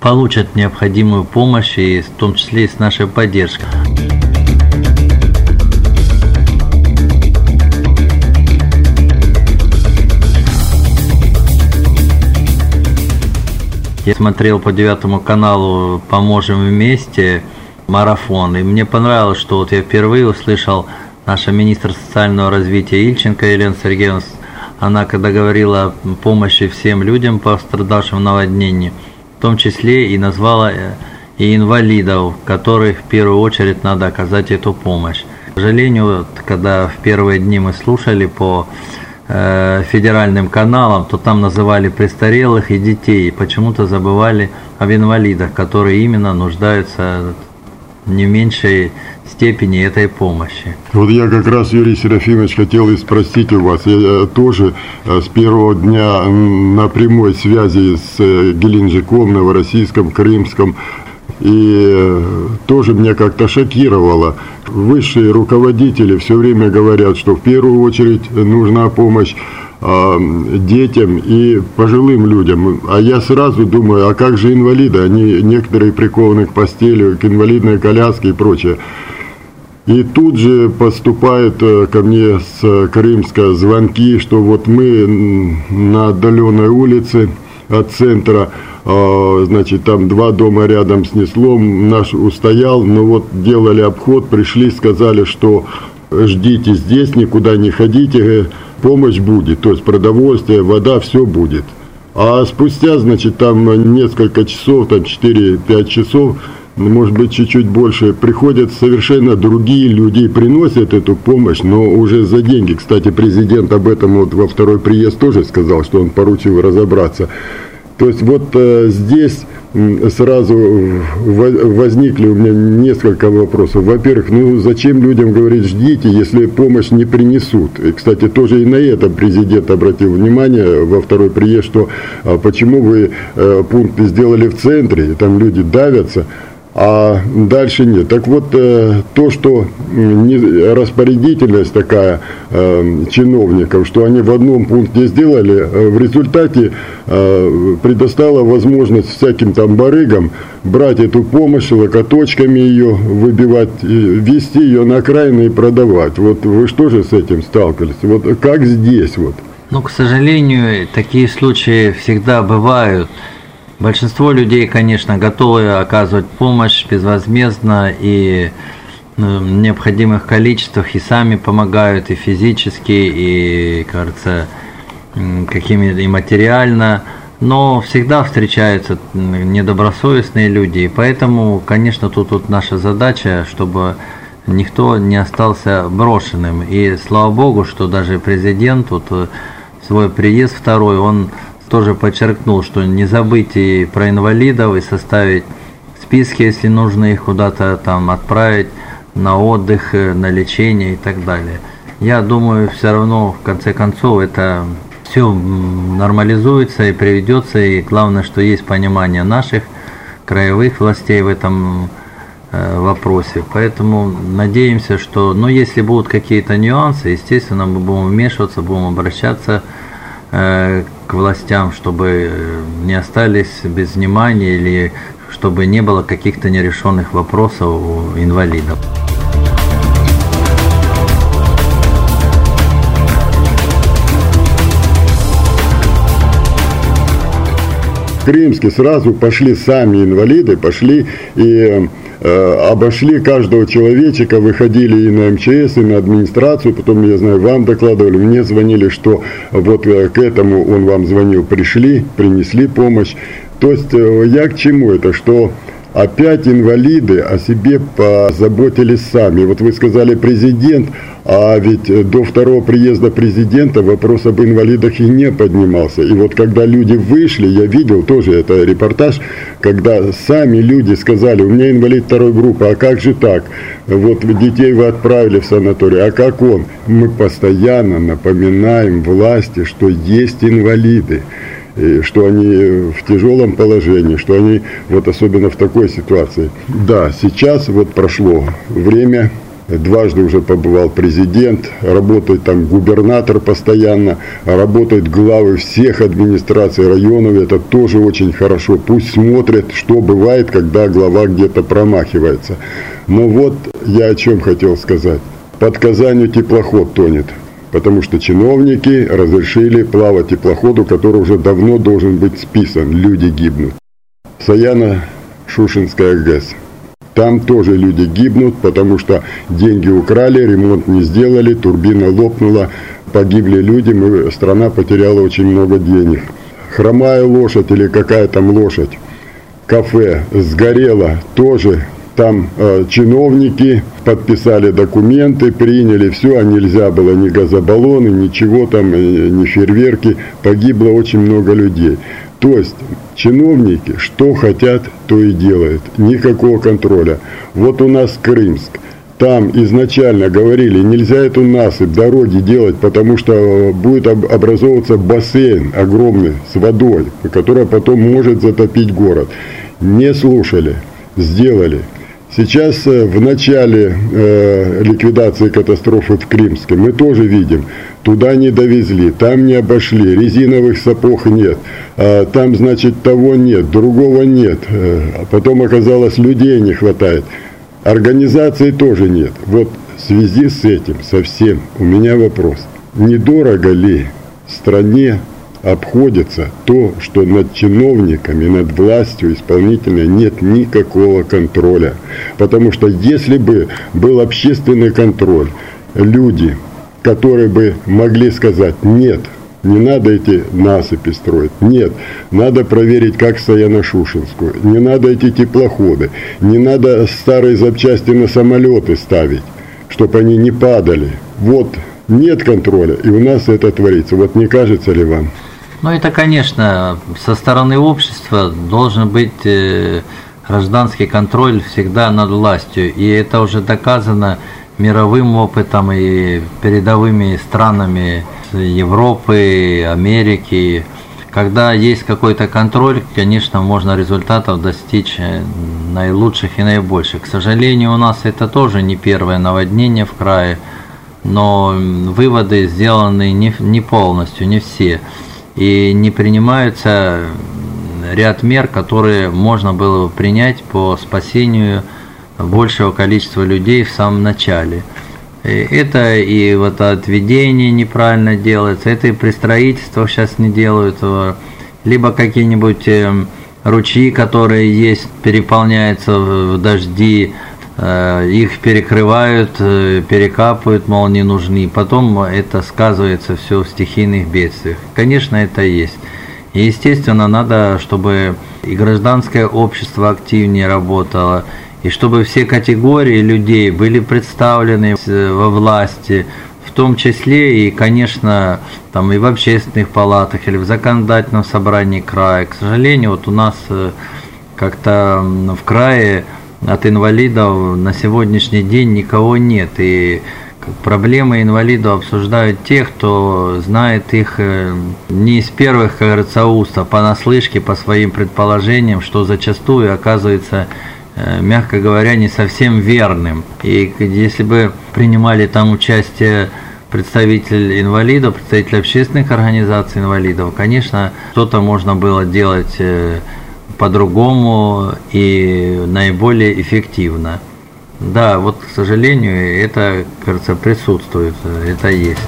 получат 0.00 0.54
необходимую 0.54 1.24
помощь, 1.24 1.76
и 1.76 2.00
в 2.00 2.10
том 2.10 2.34
числе 2.34 2.64
и 2.64 2.68
с 2.68 2.78
нашей 2.78 3.06
поддержкой. 3.06 3.66
Я 14.06 14.14
смотрел 14.14 14.58
по 14.58 14.72
девятому 14.72 15.20
каналу 15.20 16.00
«Поможем 16.08 16.66
вместе», 16.66 17.42
марафон. 17.88 18.56
И 18.56 18.62
мне 18.62 18.84
понравилось, 18.84 19.38
что 19.38 19.58
вот 19.58 19.72
я 19.72 19.80
впервые 19.82 20.28
услышал 20.28 20.86
наша 21.26 21.50
министр 21.50 21.92
социального 21.92 22.50
развития 22.50 23.02
Ильченко 23.02 23.46
Елена 23.46 23.74
Сергеевна, 23.82 24.20
она 24.78 25.06
когда 25.06 25.32
говорила 25.32 25.94
о 26.04 26.14
помощи 26.22 26.68
всем 26.68 27.02
людям, 27.02 27.40
пострадавшим 27.40 28.18
в 28.18 28.22
наводнении, 28.22 28.92
в 29.38 29.42
том 29.42 29.56
числе 29.56 30.12
и 30.12 30.18
назвала 30.18 30.70
э, 30.70 30.94
и 31.38 31.54
инвалидов, 31.54 32.34
которых 32.44 32.98
в 32.98 33.02
первую 33.04 33.40
очередь 33.40 33.82
надо 33.82 34.06
оказать 34.06 34.50
эту 34.50 34.72
помощь. 34.72 35.24
К 35.54 35.54
сожалению, 35.54 36.26
когда 36.44 36.88
в 36.88 37.02
первые 37.02 37.40
дни 37.40 37.58
мы 37.58 37.72
слушали 37.72 38.26
по 38.26 38.68
э, 39.26 39.82
федеральным 39.90 40.48
каналам, 40.48 41.04
то 41.06 41.16
там 41.16 41.40
называли 41.40 41.88
престарелых 41.88 42.70
и 42.70 42.78
детей, 42.78 43.28
и 43.28 43.32
почему-то 43.32 43.86
забывали 43.86 44.50
об 44.78 44.90
инвалидах, 44.90 45.52
которые 45.52 46.04
именно 46.04 46.34
нуждаются 46.34 47.34
не 48.08 48.26
меньшей 48.26 48.90
степени 49.26 49.84
этой 49.84 50.08
помощи. 50.08 50.76
Вот 50.92 51.10
я 51.10 51.28
как 51.28 51.46
раз, 51.46 51.72
Юрий 51.72 51.96
Серафимович, 51.96 52.56
хотел 52.56 52.88
и 52.88 52.96
спросить 52.96 53.52
у 53.52 53.60
вас. 53.60 53.82
Я 53.86 54.26
тоже 54.26 54.74
э, 55.04 55.20
с 55.20 55.28
первого 55.28 55.74
дня 55.74 56.24
на 56.24 56.88
прямой 56.88 57.34
связи 57.34 57.96
с 57.96 58.16
э, 58.18 58.52
Геленджиком, 58.52 59.32
Новороссийском, 59.32 60.10
Крымском, 60.10 60.76
и 61.40 61.74
э, 61.76 62.46
тоже 62.66 62.94
меня 62.94 63.14
как-то 63.14 63.48
шокировало. 63.48 64.36
Высшие 64.66 65.30
руководители 65.30 66.16
все 66.16 66.36
время 66.36 66.68
говорят, 66.68 67.16
что 67.16 67.36
в 67.36 67.40
первую 67.40 67.80
очередь 67.80 68.30
нужна 68.30 68.88
помощь 68.88 69.34
детям 69.80 71.18
и 71.18 71.60
пожилым 71.76 72.26
людям. 72.26 72.80
А 72.88 73.00
я 73.00 73.20
сразу 73.20 73.64
думаю, 73.64 74.08
а 74.08 74.14
как 74.14 74.36
же 74.36 74.52
инвалиды? 74.52 75.00
Они 75.00 75.40
некоторые 75.42 75.92
прикованы 75.92 76.46
к 76.46 76.52
постели, 76.52 77.14
к 77.14 77.24
инвалидной 77.24 77.78
коляске 77.78 78.30
и 78.30 78.32
прочее. 78.32 78.78
И 79.86 80.02
тут 80.02 80.36
же 80.36 80.68
поступают 80.68 81.62
э, 81.62 81.86
ко 81.90 82.02
мне 82.02 82.40
с 82.40 82.88
Крымска 82.88 83.54
звонки, 83.54 84.18
что 84.18 84.42
вот 84.42 84.66
мы 84.66 85.56
на 85.70 86.08
отдаленной 86.08 86.68
улице 86.68 87.30
от 87.70 87.90
центра, 87.92 88.50
а, 88.84 89.44
значит, 89.46 89.84
там 89.84 90.08
два 90.08 90.32
дома 90.32 90.66
рядом 90.66 91.06
снесло, 91.06 91.58
наш 91.58 92.12
устоял, 92.12 92.82
но 92.82 93.04
вот 93.04 93.26
делали 93.32 93.80
обход, 93.80 94.28
пришли, 94.28 94.70
сказали, 94.70 95.24
что 95.24 95.64
ждите 96.10 96.74
здесь, 96.74 97.16
никуда 97.16 97.56
не 97.56 97.70
ходите, 97.70 98.50
помощь 98.78 99.18
будет, 99.18 99.60
то 99.60 99.70
есть 99.70 99.82
продовольствие, 99.82 100.62
вода, 100.62 101.00
все 101.00 101.24
будет. 101.24 101.64
А 102.14 102.44
спустя, 102.46 102.98
значит, 102.98 103.36
там 103.36 103.94
несколько 103.94 104.44
часов, 104.44 104.88
там 104.88 105.00
4-5 105.00 105.84
часов, 105.84 106.36
может 106.76 107.14
быть, 107.14 107.32
чуть-чуть 107.32 107.66
больше, 107.66 108.12
приходят 108.12 108.72
совершенно 108.72 109.36
другие 109.36 109.88
люди 109.88 110.20
и 110.20 110.28
приносят 110.28 110.94
эту 110.94 111.16
помощь, 111.16 111.60
но 111.62 111.82
уже 111.82 112.24
за 112.24 112.40
деньги. 112.40 112.74
Кстати, 112.74 113.10
президент 113.10 113.72
об 113.72 113.88
этом 113.88 114.18
вот 114.18 114.34
во 114.34 114.48
второй 114.48 114.78
приезд 114.78 115.18
тоже 115.18 115.44
сказал, 115.44 115.84
что 115.84 116.00
он 116.00 116.10
поручил 116.10 116.60
разобраться. 116.60 117.28
То 117.98 118.06
есть 118.06 118.22
вот 118.22 118.50
э, 118.54 118.88
здесь 118.90 119.44
сразу 119.74 120.56
возникли 121.24 122.26
у 122.26 122.34
меня 122.34 122.52
несколько 122.52 123.30
вопросов. 123.30 123.84
Во-первых, 123.84 124.30
ну 124.30 124.58
зачем 124.58 125.02
людям 125.02 125.32
говорить 125.32 125.64
ждите, 125.64 126.08
если 126.10 126.46
помощь 126.46 126.90
не 126.90 127.04
принесут? 127.04 127.78
И, 127.78 127.92
кстати, 127.92 128.28
тоже 128.28 128.62
и 128.62 128.66
на 128.66 128.76
это 128.76 129.10
президент 129.10 129.70
обратил 129.70 130.12
внимание 130.12 130.84
во 130.84 131.02
второй 131.02 131.30
приезд, 131.30 131.66
что 131.66 131.88
а 132.24 132.38
почему 132.38 132.80
вы 132.80 133.10
э, 133.36 133.62
пункты 133.68 134.06
сделали 134.06 134.48
в 134.48 134.56
центре, 134.56 135.12
и 135.12 135.14
там 135.14 135.38
люди 135.38 135.62
давятся, 135.62 136.24
а 136.80 137.20
дальше 137.34 137.84
нет. 137.84 138.06
Так 138.06 138.28
вот, 138.28 138.50
э, 138.52 139.02
то, 139.12 139.30
что 139.30 139.66
распорядительность 140.76 141.72
такая 141.72 142.20
э, 142.50 143.04
чиновников, 143.10 143.84
что 143.84 144.04
они 144.04 144.20
в 144.20 144.30
одном 144.30 144.64
пункте 144.66 145.08
сделали, 145.08 145.56
э, 145.58 145.88
в 145.88 145.98
результате 145.98 146.72
предоставила 147.06 148.44
возможность 148.44 149.08
всяким 149.16 149.54
там 149.54 149.76
барыгам 149.76 150.30
брать 150.62 151.00
эту 151.00 151.22
помощь, 151.22 151.70
локоточками 151.70 152.60
ее 152.60 152.90
выбивать, 152.92 153.82
вести 153.82 154.60
ее 154.60 154.84
на 154.84 154.98
окраины 154.98 155.46
и 155.46 155.48
продавать. 155.48 156.18
Вот 156.18 156.44
вы 156.44 156.68
что 156.68 156.90
же 156.90 157.02
с 157.02 157.14
этим 157.14 157.42
сталкивались? 157.42 157.96
Вот 158.02 158.24
как 158.40 158.66
здесь 158.66 159.16
вот? 159.16 159.34
Ну, 159.70 159.80
к 159.80 159.90
сожалению, 159.90 160.86
такие 160.94 161.28
случаи 161.28 161.92
всегда 161.92 162.42
бывают. 162.42 163.08
Большинство 163.80 164.32
людей, 164.32 164.66
конечно, 164.66 165.18
готовы 165.18 165.70
оказывать 165.70 166.26
помощь 166.26 166.84
безвозмездно 166.84 167.92
и 167.96 168.50
ну, 169.16 169.38
в 169.38 169.44
необходимых 169.44 170.26
количествах 170.26 170.96
и 170.96 170.98
сами 170.98 171.36
помогают 171.36 172.10
и 172.10 172.16
физически, 172.16 172.90
и, 172.90 173.86
кажется, 173.88 174.48
какими 175.48 176.00
и 176.00 176.08
материально. 176.08 177.04
Но 177.38 177.80
всегда 177.80 178.24
встречаются 178.24 178.98
недобросовестные 179.14 180.48
люди, 180.48 180.80
и 180.80 180.88
поэтому, 180.88 181.60
конечно, 181.60 182.10
тут, 182.10 182.30
тут 182.30 182.48
наша 182.48 182.78
задача, 182.78 183.46
чтобы 183.48 183.94
никто 184.48 184.98
не 184.98 185.16
остался 185.16 185.86
брошенным. 185.88 186.62
И 186.62 186.96
слава 186.96 187.30
богу, 187.30 187.64
что 187.64 187.86
даже 187.86 188.18
президент, 188.18 188.90
вот 188.90 189.04
э, 189.10 189.26
свой 189.86 190.10
приезд 190.10 190.56
второй, 190.56 190.98
он 190.98 191.30
тоже 191.68 191.94
подчеркнул, 191.94 192.62
что 192.62 192.84
не 192.84 193.06
забыть 193.06 193.56
и 193.56 193.84
про 193.84 194.08
инвалидов, 194.08 194.76
и 194.76 194.80
составить 194.80 195.44
списки, 196.00 196.42
если 196.42 196.68
нужно 196.68 197.12
их 197.12 197.24
куда-то 197.24 197.76
там 197.76 198.10
отправить 198.10 198.68
на 199.14 199.38
отдых, 199.38 199.94
э, 199.94 200.14
на 200.14 200.30
лечение 200.30 200.94
и 200.94 200.96
так 200.96 201.24
далее. 201.24 201.60
Я 202.00 202.22
думаю, 202.22 202.70
все 202.70 202.92
равно, 202.92 203.32
в 203.32 203.42
конце 203.42 203.72
концов, 203.72 204.20
это 204.20 204.64
все 205.04 205.32
нормализуется 205.32 206.84
и 206.84 206.92
приведется, 206.92 207.58
и 207.58 207.82
главное, 207.82 208.22
что 208.22 208.40
есть 208.40 208.64
понимание 208.64 209.22
наших 209.22 209.64
краевых 210.24 210.80
властей 210.80 211.22
в 211.22 211.26
этом 211.26 211.90
э, 212.52 212.78
вопросе. 212.78 213.42
Поэтому 213.52 214.06
надеемся, 214.06 214.98
что, 214.98 215.34
ну, 215.34 215.48
если 215.48 215.80
будут 215.80 216.08
какие-то 216.08 216.56
нюансы, 216.56 217.10
естественно, 217.10 217.66
мы 217.66 217.80
будем 217.80 218.06
вмешиваться, 218.06 218.62
будем 218.62 218.86
обращаться 218.86 219.62
Э, 220.30 220.84
к 221.08 221.14
властям, 221.14 221.72
чтобы 221.72 222.30
э, 222.30 222.60
не 222.84 222.92
остались 222.92 223.62
без 223.64 223.96
внимания 223.96 224.56
или 224.56 224.92
чтобы 225.30 225.64
не 225.64 225.80
было 225.80 226.02
каких-то 226.02 226.50
нерешенных 226.50 227.14
вопросов 227.14 227.62
у 227.62 228.18
инвалидов. 228.18 228.78
Крымске 238.26 238.70
сразу 238.70 239.14
пошли 239.14 239.54
сами 239.54 240.04
инвалиды, 240.04 240.58
пошли 240.58 241.06
и 241.34 241.42
Э, 241.42 241.88
обошли 242.20 243.20
каждого 243.20 243.66
человечка, 243.66 244.40
выходили 244.40 245.06
и 245.06 245.10
на 245.10 245.30
МЧС, 245.30 245.76
и 245.76 245.80
на 245.80 245.98
администрацию, 245.98 246.74
потом, 246.74 247.08
я 247.08 247.16
знаю, 247.16 247.40
вам 247.40 247.64
докладывали, 247.64 248.16
мне 248.16 248.42
звонили, 248.42 248.88
что 248.88 249.22
вот 249.52 249.86
э, 249.86 250.08
к 250.08 250.18
этому 250.18 250.64
он 250.68 250.84
вам 250.84 251.06
звонил, 251.06 251.44
пришли, 251.44 252.04
принесли 252.16 252.66
помощь. 252.66 253.14
То 253.60 253.70
есть 253.72 253.94
э, 253.94 254.24
я 254.26 254.48
к 254.48 254.56
чему 254.56 254.92
это, 254.92 255.12
что 255.12 255.52
опять 255.92 256.46
инвалиды 256.46 257.20
о 257.20 257.38
себе 257.38 257.80
позаботились 257.80 259.02
сами. 259.12 259.44
Вот 259.44 259.60
вы 259.60 259.72
сказали 259.72 260.14
президент, 260.14 260.90
а 261.30 261.58
ведь 261.58 262.08
до 262.08 262.24
второго 262.24 262.62
приезда 262.62 263.10
президента 263.10 263.82
вопрос 263.82 264.24
об 264.24 264.40
инвалидах 264.40 264.98
и 264.98 265.02
не 265.02 265.30
поднимался. 265.30 266.00
И 266.00 266.12
вот 266.14 266.34
когда 266.34 266.64
люди 266.64 266.94
вышли, 266.94 267.46
я 267.46 267.66
видел 267.66 268.02
тоже 268.02 268.32
это 268.32 268.64
репортаж, 268.64 269.20
когда 269.60 270.10
сами 270.26 270.56
люди 270.56 270.94
сказали, 270.94 271.42
у 271.42 271.50
меня 271.50 271.70
инвалид 271.70 272.04
второй 272.06 272.32
группы, 272.32 272.64
а 272.64 272.74
как 272.76 273.02
же 273.02 273.12
так? 273.12 273.44
Вот 273.86 274.20
детей 274.38 274.72
вы 274.72 274.86
отправили 274.86 275.40
в 275.40 275.44
санаторий, 275.44 276.02
а 276.02 276.12
как 276.12 276.40
он? 276.40 276.64
Мы 276.86 277.10
постоянно 277.10 277.98
напоминаем 277.98 279.02
власти, 279.02 279.64
что 279.64 279.90
есть 279.90 280.42
инвалиды 280.42 281.22
что 282.02 282.26
они 282.26 282.90
в 282.90 283.04
тяжелом 283.06 283.52
положении, 283.52 284.16
что 284.16 284.34
они 284.34 284.62
вот 284.88 285.06
особенно 285.06 285.48
в 285.48 285.54
такой 285.54 285.88
ситуации. 285.88 286.50
Да, 286.66 287.12
сейчас 287.12 287.68
вот 287.68 287.90
прошло 287.90 288.44
время, 288.68 289.30
дважды 289.68 290.22
уже 290.22 290.40
побывал 290.40 290.88
президент, 290.88 291.70
работает 291.82 292.44
там 292.44 292.64
губернатор 292.66 293.38
постоянно, 293.40 294.18
работают 294.44 295.08
главы 295.08 295.56
всех 295.56 296.00
администраций 296.00 296.88
районов, 296.88 297.34
это 297.34 297.58
тоже 297.58 297.98
очень 297.98 298.32
хорошо. 298.32 298.78
Пусть 298.78 299.12
смотрят, 299.12 299.72
что 299.72 300.00
бывает, 300.00 300.50
когда 300.50 300.88
глава 300.88 301.26
где-то 301.26 301.62
промахивается. 301.62 302.56
Но 303.06 303.28
вот 303.28 303.54
я 303.84 304.06
о 304.06 304.14
чем 304.14 304.40
хотел 304.40 304.76
сказать. 304.76 305.20
Под 305.58 305.78
Казанью 305.78 306.28
теплоход 306.28 306.94
тонет 306.94 307.26
потому 307.70 308.02
что 308.02 308.18
чиновники 308.18 309.06
разрешили 309.06 309.82
плавать 309.82 310.28
теплоходу, 310.28 310.84
который 310.84 311.20
уже 311.20 311.38
давно 311.38 311.78
должен 311.78 312.16
быть 312.16 312.38
списан. 312.40 312.90
Люди 312.92 313.26
гибнут. 313.26 313.74
Саяно-Шушинская 314.46 316.14
ГЭС. 316.14 316.54
Там 317.18 317.40
тоже 317.40 317.76
люди 317.76 318.04
гибнут, 318.04 318.58
потому 318.62 318.96
что 318.96 319.24
деньги 319.48 319.88
украли, 319.88 320.40
ремонт 320.40 320.86
не 320.86 321.02
сделали, 321.02 321.52
турбина 321.52 322.10
лопнула, 322.10 322.70
погибли 323.12 323.60
люди, 323.60 323.90
мы, 323.90 324.30
страна 324.30 324.70
потеряла 324.70 325.22
очень 325.22 325.46
много 325.46 325.80
денег. 325.80 326.20
Хромая 326.70 327.24
лошадь 327.24 327.72
или 327.72 327.88
какая 327.88 328.28
там 328.28 328.50
лошадь, 328.50 329.00
кафе 329.66 330.26
сгорело, 330.30 331.18
тоже 331.34 331.86
там 332.14 332.50
э, 332.56 332.84
чиновники 332.88 333.82
подписали 334.04 334.70
документы, 334.70 335.50
приняли 335.50 336.10
все, 336.10 336.38
а 336.38 336.44
нельзя 336.44 336.92
было 336.92 337.16
ни 337.16 337.30
газобаллоны, 337.30 338.10
ничего 338.10 338.66
там, 338.68 338.92
ни 338.92 339.44
фейерверки, 339.44 340.16
погибло 340.44 340.90
очень 340.90 341.18
много 341.18 341.52
людей. 341.52 341.98
То 342.38 342.56
есть 342.56 342.76
чиновники 343.14 343.94
что 343.98 344.34
хотят, 344.34 344.82
то 345.06 345.20
и 345.20 345.32
делают, 345.32 345.82
никакого 345.98 346.58
контроля. 346.58 347.18
Вот 347.54 347.82
у 347.82 347.88
нас 347.88 348.18
Крымск, 348.22 348.78
там 349.18 349.50
изначально 349.52 350.28
говорили, 350.28 350.78
нельзя 350.78 351.16
эту 351.16 351.42
насыпь, 351.42 351.92
дороги 351.92 352.38
делать, 352.38 352.76
потому 352.76 353.16
что 353.16 353.32
э, 353.32 353.72
будет 353.72 354.06
образовываться 354.06 354.96
бассейн 354.96 355.72
огромный 355.76 356.34
с 356.52 356.54
водой, 356.54 357.06
которая 357.32 357.66
потом 357.66 358.00
может 358.00 358.40
затопить 358.40 358.94
город. 358.94 359.28
Не 359.80 360.14
слушали, 360.14 360.76
сделали. 361.16 361.80
Сейчас 362.36 362.86
э, 362.86 363.06
в 363.06 363.20
начале 363.20 363.96
э, 364.12 364.82
ликвидации 364.84 365.48
катастрофы 365.48 366.16
в 366.16 366.26
Кримске 366.26 366.76
мы 366.76 366.92
тоже 366.92 367.26
видим, 367.26 367.66
туда 368.08 368.36
не 368.36 368.50
довезли, 368.50 369.10
там 369.10 369.44
не 369.44 369.52
обошли, 369.52 370.14
резиновых 370.14 370.78
сапог 370.78 371.26
нет, 371.26 371.58
э, 371.98 372.24
там, 372.32 372.56
значит, 372.56 373.02
того 373.02 373.34
нет, 373.34 373.70
другого 373.70 374.22
нет, 374.22 374.60
э, 374.70 375.10
а 375.14 375.26
потом 375.30 375.60
оказалось, 375.60 376.16
людей 376.16 376.58
не 376.62 376.72
хватает, 376.72 377.24
организации 377.84 378.70
тоже 378.70 379.10
нет. 379.10 379.32
Вот 379.44 379.68
в 379.98 380.00
связи 380.00 380.48
с 380.48 380.64
этим, 380.64 380.96
совсем, 381.02 381.60
у 381.78 381.84
меня 381.84 382.16
вопрос, 382.16 382.56
недорого 382.94 383.72
ли 383.72 384.06
стране 384.48 385.20
обходится 385.62 386.48
то, 386.64 386.94
что 387.00 387.24
над 387.24 387.52
чиновниками, 387.52 388.48
над 388.48 388.72
властью 388.72 389.34
исполнительной 389.34 390.06
нет 390.06 390.40
никакого 390.40 391.24
контроля. 391.24 391.92
Потому 392.38 392.72
что 392.72 392.88
если 392.88 393.36
бы 393.36 393.68
был 393.92 394.20
общественный 394.20 394.92
контроль, 394.92 395.50
люди, 395.94 396.56
которые 397.08 397.48
бы 397.48 397.74
могли 397.86 398.30
сказать 398.30 398.74
«нет», 398.82 399.20
Не 399.62 399.80
надо 399.80 400.10
эти 400.10 400.44
насыпи 400.52 401.10
строить. 401.10 401.50
Нет, 401.60 401.92
надо 402.30 402.64
проверить, 402.64 403.16
как 403.16 403.38
Саяно-Шушинскую. 403.38 404.54
Не 404.62 404.78
надо 404.78 405.08
эти 405.08 405.30
теплоходы. 405.30 406.10
Не 406.40 406.58
надо 406.58 407.06
старые 407.06 407.56
запчасти 407.56 408.10
на 408.10 408.28
самолеты 408.28 408.94
ставить, 408.96 409.42
чтобы 409.88 410.18
они 410.18 410.36
не 410.36 410.52
падали. 410.52 411.10
Вот 411.38 411.74
нет 412.08 412.44
контроля, 412.44 412.94
и 412.94 413.08
у 413.08 413.18
нас 413.18 413.48
это 413.48 413.72
творится. 413.72 414.14
Вот 414.14 414.36
не 414.36 414.46
кажется 414.46 414.92
ли 414.92 415.04
вам? 415.04 415.30
Ну, 415.82 415.90
это, 415.90 416.10
конечно, 416.10 416.98
со 417.26 417.34
стороны 417.34 417.78
общества 417.78 418.52
должен 418.70 419.08
быть 419.08 419.44
э, 419.44 420.02
гражданский 420.46 421.06
контроль 421.06 421.62
всегда 421.62 422.10
над 422.10 422.30
властью. 422.30 422.94
И 422.94 423.08
это 423.08 423.40
уже 423.40 423.60
доказано 423.60 424.38
мировым 424.78 425.36
опытом 425.36 425.92
и 425.92 426.40
передовыми 426.62 427.36
странами 427.36 428.24
Европы, 428.52 429.84
Америки. 429.90 430.84
Когда 431.30 431.72
есть 431.72 432.04
какой-то 432.04 432.48
контроль, 432.48 433.02
конечно, 433.14 433.60
можно 433.60 433.96
результатов 433.96 434.62
достичь 434.62 435.16
э, 435.18 435.42
наилучших 435.92 436.58
и 436.58 436.62
наибольших. 436.62 437.22
К 437.22 437.26
сожалению, 437.26 437.92
у 437.92 437.96
нас 437.96 438.20
это 438.22 438.48
тоже 438.48 438.82
не 438.82 438.96
первое 438.96 439.38
наводнение 439.38 440.06
в 440.06 440.12
крае, 440.14 440.58
но 441.24 441.74
выводы 441.76 442.66
сделаны 442.66 443.32
не, 443.32 443.54
не 443.58 443.80
полностью, 443.80 444.48
не 444.48 444.60
все. 444.60 445.00
И 445.54 445.92
не 445.92 446.10
принимаются 446.10 447.26
ряд 448.12 448.42
мер, 448.42 448.66
которые 448.66 449.30
можно 449.30 449.74
было 449.74 450.06
бы 450.06 450.10
принять 450.10 450.62
по 450.62 450.96
спасению 450.96 451.82
большего 452.38 452.92
количества 452.92 453.42
людей 453.42 453.84
в 453.84 453.90
самом 453.90 454.22
начале. 454.22 454.82
Это 455.42 456.16
и 456.16 456.54
вот 456.56 456.80
отведение 456.80 457.70
неправильно 457.70 458.36
делается, 458.36 458.90
это 458.90 459.08
и 459.08 459.12
при 459.12 459.30
строительствах 459.30 460.10
сейчас 460.10 460.38
не 460.38 460.50
делают, 460.50 460.96
либо 461.84 462.12
какие-нибудь 462.12 462.86
эм, 462.86 463.28
ручьи, 463.64 464.10
которые 464.10 464.78
есть, 464.78 465.08
переполняются 465.22 466.18
в 466.18 466.58
дожди, 466.58 467.34
э, 467.76 468.28
их 468.30 468.58
перекрывают, 468.58 469.50
э, 469.58 470.02
перекапывают, 470.08 470.88
мол, 470.88 471.08
не 471.08 471.22
нужны. 471.22 471.68
Потом 471.68 472.18
это 472.20 472.62
сказывается 472.62 473.36
все 473.36 473.62
в 473.62 473.68
стихийных 473.68 474.28
бедствиях. 474.28 474.78
Конечно, 474.94 475.36
это 475.36 475.62
есть. 475.62 475.96
И, 476.52 476.62
естественно, 476.64 477.28
надо, 477.28 477.78
чтобы 477.80 478.36
и 478.62 478.74
гражданское 478.74 479.46
общество 479.46 480.10
активнее 480.10 480.66
работало, 480.66 481.44
и 481.82 481.90
чтобы 481.90 482.24
все 482.24 482.44
категории 482.44 483.20
людей 483.20 483.70
были 483.70 484.00
представлены 484.00 484.96
во 485.06 485.48
власти, 485.48 486.26
в 486.66 486.72
том 486.72 486.96
числе 486.96 487.66
и, 487.66 487.70
конечно, 487.70 488.60
там 488.92 489.12
и 489.12 489.18
в 489.18 489.24
общественных 489.24 489.88
палатах 489.88 490.46
или 490.46 490.56
в 490.56 490.64
законодательном 490.64 491.44
собрании 491.44 492.00
края. 492.00 492.46
К 492.46 492.54
сожалению, 492.54 493.12
вот 493.12 493.28
у 493.28 493.30
нас 493.30 493.56
э, 493.68 493.90
как-то 494.54 495.22
в 495.24 495.64
крае 495.64 496.24
от 496.66 496.84
инвалидов 496.86 497.76
на 497.76 497.92
сегодняшний 497.94 498.62
день 498.62 498.92
никого 498.92 499.36
нет. 499.36 499.70
И 499.78 500.20
проблемы 500.82 501.42
инвалидов 501.42 502.00
обсуждают 502.00 502.58
те, 502.64 502.84
кто 502.84 503.60
знает 503.64 504.12
их 504.12 504.34
э, 504.38 504.74
не 505.08 505.38
из 505.38 505.50
первых, 505.50 505.96
как 505.96 506.08
говорится, 506.08 506.46
уст, 506.46 506.76
а 506.76 506.84
понаслышке, 506.84 507.60
по 507.60 507.76
своим 507.76 508.10
предположениям, 508.10 509.00
что 509.00 509.24
зачастую 509.24 509.94
оказывается 509.94 510.66
Э, 510.68 510.97
мягко 511.40 511.80
говоря, 511.80 512.16
не 512.16 512.28
совсем 512.28 512.80
верным. 512.80 513.44
И 513.62 513.92
если 513.98 514.42
бы 514.42 514.72
принимали 514.94 515.46
там 515.46 515.72
участие 515.72 516.50
представитель 516.90 517.80
инвалидов, 517.80 518.34
представитель 518.36 518.78
общественных 518.78 519.30
организаций 519.30 520.00
инвалидов, 520.00 520.54
конечно, 520.56 521.12
что-то 521.32 521.60
можно 521.60 521.94
было 521.94 522.24
делать 522.24 522.76
э, 522.78 523.20
по-другому 523.76 524.94
и 525.12 525.82
наиболее 525.86 526.60
эффективно. 526.60 527.40
Да, 528.00 528.38
вот, 528.38 528.58
к 528.58 528.74
сожалению, 528.74 529.62
это, 529.62 530.04
кажется, 530.24 530.54
присутствует, 530.54 531.34
это 531.66 531.88
есть. 531.88 532.20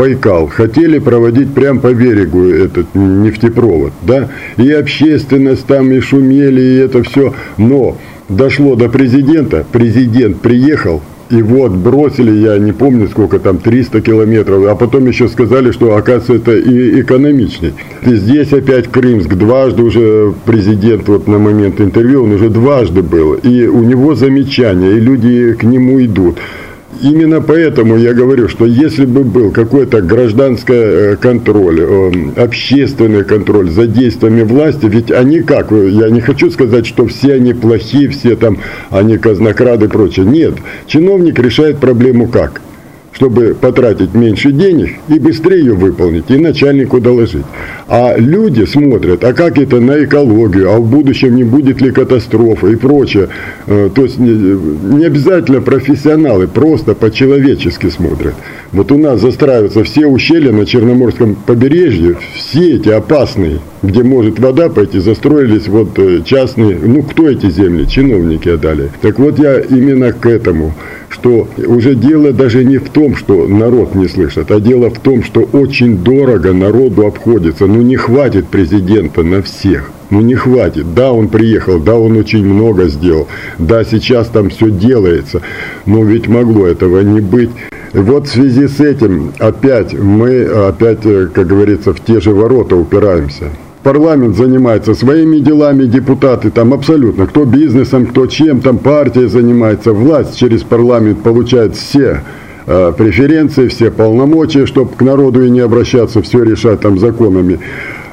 Байкал, 0.00 0.46
хотели 0.46 0.98
проводить 0.98 1.52
прямо 1.52 1.78
по 1.78 1.92
берегу 1.92 2.46
этот 2.46 2.86
нефтепровод, 2.94 3.92
да, 4.00 4.30
и 4.56 4.72
общественность 4.72 5.66
там, 5.66 5.92
и 5.92 6.00
шумели, 6.00 6.58
и 6.58 6.76
это 6.76 7.02
все, 7.02 7.34
но 7.58 7.98
дошло 8.30 8.76
до 8.76 8.88
президента, 8.88 9.66
президент 9.70 10.40
приехал, 10.40 11.02
и 11.28 11.42
вот 11.42 11.72
бросили, 11.72 12.32
я 12.32 12.56
не 12.56 12.72
помню 12.72 13.08
сколько 13.08 13.38
там, 13.38 13.58
300 13.58 14.00
километров, 14.00 14.64
а 14.68 14.74
потом 14.74 15.04
еще 15.06 15.28
сказали, 15.28 15.70
что 15.70 15.94
оказывается 15.94 16.32
это 16.32 16.56
и 16.56 17.02
экономичней. 17.02 17.74
И 18.06 18.14
здесь 18.14 18.54
опять 18.54 18.88
Крымск, 18.88 19.34
дважды 19.34 19.82
уже 19.82 20.32
президент 20.46 21.08
вот 21.08 21.28
на 21.28 21.38
момент 21.38 21.78
интервью, 21.78 22.24
он 22.24 22.32
уже 22.32 22.48
дважды 22.48 23.02
был, 23.02 23.34
и 23.34 23.66
у 23.66 23.82
него 23.82 24.14
замечания, 24.14 24.92
и 24.92 25.00
люди 25.00 25.52
к 25.52 25.62
нему 25.62 26.02
идут. 26.02 26.38
Именно 27.02 27.40
поэтому 27.40 27.96
я 27.96 28.12
говорю, 28.12 28.48
что 28.48 28.66
если 28.66 29.06
бы 29.06 29.24
был 29.24 29.50
какой-то 29.50 30.02
гражданский 30.02 30.72
э, 30.74 31.16
контроль, 31.16 31.80
э, 31.80 32.12
общественный 32.36 33.24
контроль 33.24 33.70
за 33.70 33.86
действиями 33.86 34.42
власти, 34.42 34.84
ведь 34.86 35.10
они 35.10 35.40
как, 35.40 35.70
я 35.70 36.10
не 36.10 36.20
хочу 36.20 36.50
сказать, 36.50 36.86
что 36.86 37.06
все 37.06 37.34
они 37.34 37.54
плохие, 37.54 38.08
все 38.10 38.36
там, 38.36 38.58
они 38.90 39.16
казнокрады 39.16 39.86
и 39.86 39.88
прочее. 39.88 40.26
Нет, 40.26 40.54
чиновник 40.86 41.38
решает 41.38 41.78
проблему 41.78 42.28
как? 42.28 42.60
чтобы 43.12 43.54
потратить 43.60 44.14
меньше 44.14 44.50
денег 44.50 44.94
и 45.08 45.18
быстрее 45.18 45.58
ее 45.58 45.74
выполнить, 45.74 46.30
и 46.30 46.38
начальнику 46.38 47.00
доложить. 47.00 47.44
А 47.92 48.14
люди 48.16 48.64
смотрят, 48.66 49.24
а 49.24 49.32
как 49.32 49.58
это 49.58 49.80
на 49.80 50.04
экологию, 50.04 50.72
а 50.72 50.78
в 50.78 50.88
будущем 50.88 51.34
не 51.34 51.42
будет 51.42 51.80
ли 51.80 51.90
катастрофы 51.90 52.74
и 52.74 52.76
прочее. 52.76 53.30
Э, 53.66 53.90
то 53.92 54.04
есть 54.04 54.16
не 54.16 55.04
обязательно 55.04 55.60
профессионалы, 55.60 56.46
просто 56.46 56.94
по-человечески 56.94 57.88
смотрят. 57.88 58.34
Вот 58.70 58.92
у 58.92 58.96
нас 58.96 59.20
застраиваются 59.20 59.82
все 59.82 60.06
ущелья 60.06 60.52
на 60.52 60.66
Черноморском 60.66 61.34
побережье, 61.34 62.16
все 62.36 62.76
эти 62.76 62.90
опасные, 62.90 63.58
где 63.82 64.04
может 64.04 64.38
вода 64.38 64.68
пойти, 64.68 65.00
застроились 65.00 65.66
вот 65.66 65.98
э, 65.98 66.22
частные, 66.24 66.78
ну 66.80 67.02
кто 67.02 67.28
эти 67.28 67.50
земли, 67.50 67.88
чиновники 67.88 68.50
отдали. 68.50 68.92
Так 69.00 69.18
вот 69.18 69.40
я 69.40 69.58
именно 69.58 70.12
к 70.12 70.26
этому 70.26 70.74
что 71.10 71.48
уже 71.66 71.94
дело 71.94 72.32
даже 72.32 72.64
не 72.64 72.78
в 72.78 72.88
том, 72.88 73.16
что 73.16 73.46
народ 73.46 73.94
не 73.94 74.08
слышит, 74.08 74.50
а 74.50 74.60
дело 74.60 74.90
в 74.90 75.00
том, 75.00 75.22
что 75.22 75.40
очень 75.40 75.98
дорого 75.98 76.52
народу 76.52 77.06
обходится. 77.06 77.66
Ну 77.66 77.79
не 77.82 77.96
хватит 77.96 78.48
президента 78.48 79.22
на 79.22 79.42
всех. 79.42 79.90
Ну 80.10 80.20
не 80.20 80.34
хватит. 80.34 80.94
Да, 80.94 81.12
он 81.12 81.28
приехал, 81.28 81.78
да, 81.78 81.96
он 81.96 82.16
очень 82.16 82.44
много 82.44 82.88
сделал. 82.88 83.28
Да, 83.58 83.84
сейчас 83.84 84.28
там 84.28 84.50
все 84.50 84.70
делается. 84.70 85.42
Но 85.86 86.04
ведь 86.04 86.28
могло 86.28 86.66
этого 86.66 87.00
не 87.00 87.20
быть. 87.20 87.50
Вот 87.92 88.26
в 88.26 88.30
связи 88.30 88.68
с 88.68 88.80
этим 88.80 89.32
опять 89.38 89.94
мы, 89.94 90.44
опять, 90.44 91.04
э, 91.04 91.28
как 91.32 91.46
говорится, 91.46 91.92
в 91.92 92.00
те 92.00 92.20
же 92.20 92.30
ворота 92.32 92.76
упираемся. 92.76 93.50
Парламент 93.82 94.36
занимается 94.36 94.94
своими 94.94 95.38
делами, 95.38 95.84
депутаты 95.84 96.50
там 96.50 96.74
абсолютно, 96.74 97.26
кто 97.26 97.44
бизнесом, 97.44 98.06
кто 98.06 98.26
чем, 98.26 98.60
там 98.60 98.78
партия 98.78 99.26
занимается, 99.26 99.92
власть 99.92 100.36
через 100.36 100.62
парламент 100.62 101.22
получает 101.22 101.74
все 101.74 102.20
э, 102.66 102.92
преференции, 102.96 103.68
все 103.68 103.90
полномочия, 103.90 104.66
чтобы 104.66 104.94
к 104.94 105.02
народу 105.02 105.44
и 105.44 105.50
не 105.50 105.60
обращаться, 105.60 106.22
все 106.22 106.42
решать 106.42 106.80
там 106.80 106.98
законами 106.98 107.60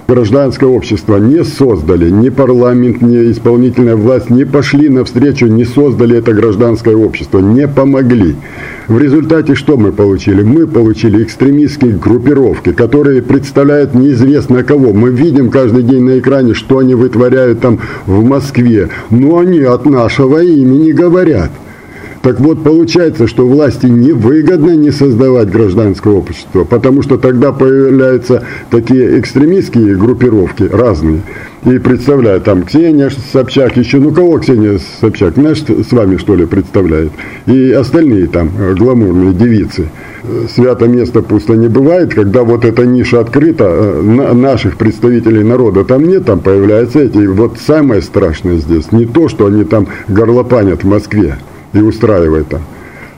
гражданское 0.07 0.67
общество 0.67 1.17
не 1.17 1.43
создали, 1.43 2.09
ни 2.09 2.29
парламент, 2.29 3.01
ни 3.01 3.31
исполнительная 3.31 3.95
власть 3.95 4.29
не 4.29 4.45
пошли 4.45 4.89
навстречу, 4.89 5.47
не 5.47 5.65
создали 5.65 6.17
это 6.17 6.33
гражданское 6.33 6.95
общество, 6.95 7.39
не 7.39 7.67
помогли. 7.67 8.35
В 8.87 8.97
результате 8.97 9.55
что 9.55 9.77
мы 9.77 9.91
получили? 9.91 10.43
Мы 10.43 10.65
получили 10.65 11.23
экстремистские 11.23 11.93
группировки, 11.93 12.71
которые 12.71 13.21
представляют 13.21 13.93
неизвестно 13.93 14.63
кого. 14.63 14.93
Мы 14.93 15.09
видим 15.09 15.49
каждый 15.49 15.83
день 15.83 16.03
на 16.03 16.19
экране, 16.19 16.53
что 16.53 16.77
они 16.77 16.95
вытворяют 16.95 17.59
там 17.59 17.79
в 18.05 18.23
Москве, 18.23 18.89
но 19.09 19.39
они 19.39 19.59
от 19.59 19.85
нашего 19.85 20.41
имени 20.41 20.91
говорят. 20.91 21.51
Так 22.27 22.41
вот, 22.41 22.61
получается, 22.61 23.25
что 23.25 23.47
власти 23.47 23.85
невыгодно 23.85 24.75
не 24.75 24.91
создавать 24.91 25.49
гражданское 25.49 26.13
общество, 26.13 26.65
потому 26.65 27.01
что 27.01 27.17
тогда 27.17 27.53
появляются 27.53 28.43
такие 28.69 29.17
экстремистские 29.17 29.95
группировки 29.95 30.63
разные. 30.63 31.21
И 31.63 31.77
представляют, 31.77 32.43
там 32.43 32.63
Ксения 32.63 33.09
Собчак, 33.31 33.77
еще, 33.77 33.99
ну 33.99 34.11
кого 34.11 34.39
Ксения 34.39 34.77
Собчак, 34.99 35.37
наш 35.37 35.59
с 35.59 35.91
вами 35.93 36.17
что 36.17 36.35
ли 36.35 36.45
представляет? 36.45 37.13
И 37.45 37.71
остальные 37.71 38.27
там 38.27 38.51
гламурные 38.77 39.31
девицы. 39.31 39.87
Свято 40.53 40.85
место 40.85 41.21
пусто 41.21 41.53
не 41.53 41.69
бывает, 41.69 42.13
когда 42.13 42.43
вот 42.43 42.65
эта 42.65 42.85
ниша 42.85 43.21
открыта, 43.21 43.63
э, 43.69 44.33
наших 44.33 44.75
представителей 44.75 45.43
народа 45.43 45.85
там 45.85 46.03
нет, 46.03 46.25
там 46.25 46.41
появляются 46.41 46.99
эти. 46.99 47.19
И 47.19 47.27
вот 47.27 47.57
самое 47.57 48.01
страшное 48.01 48.57
здесь 48.57 48.91
не 48.91 49.05
то, 49.05 49.29
что 49.29 49.45
они 49.45 49.63
там 49.63 49.87
горлопанят 50.09 50.83
в 50.83 50.87
Москве, 50.87 51.37
и 51.77 51.81
устраивает 51.81 52.49
там. 52.49 52.61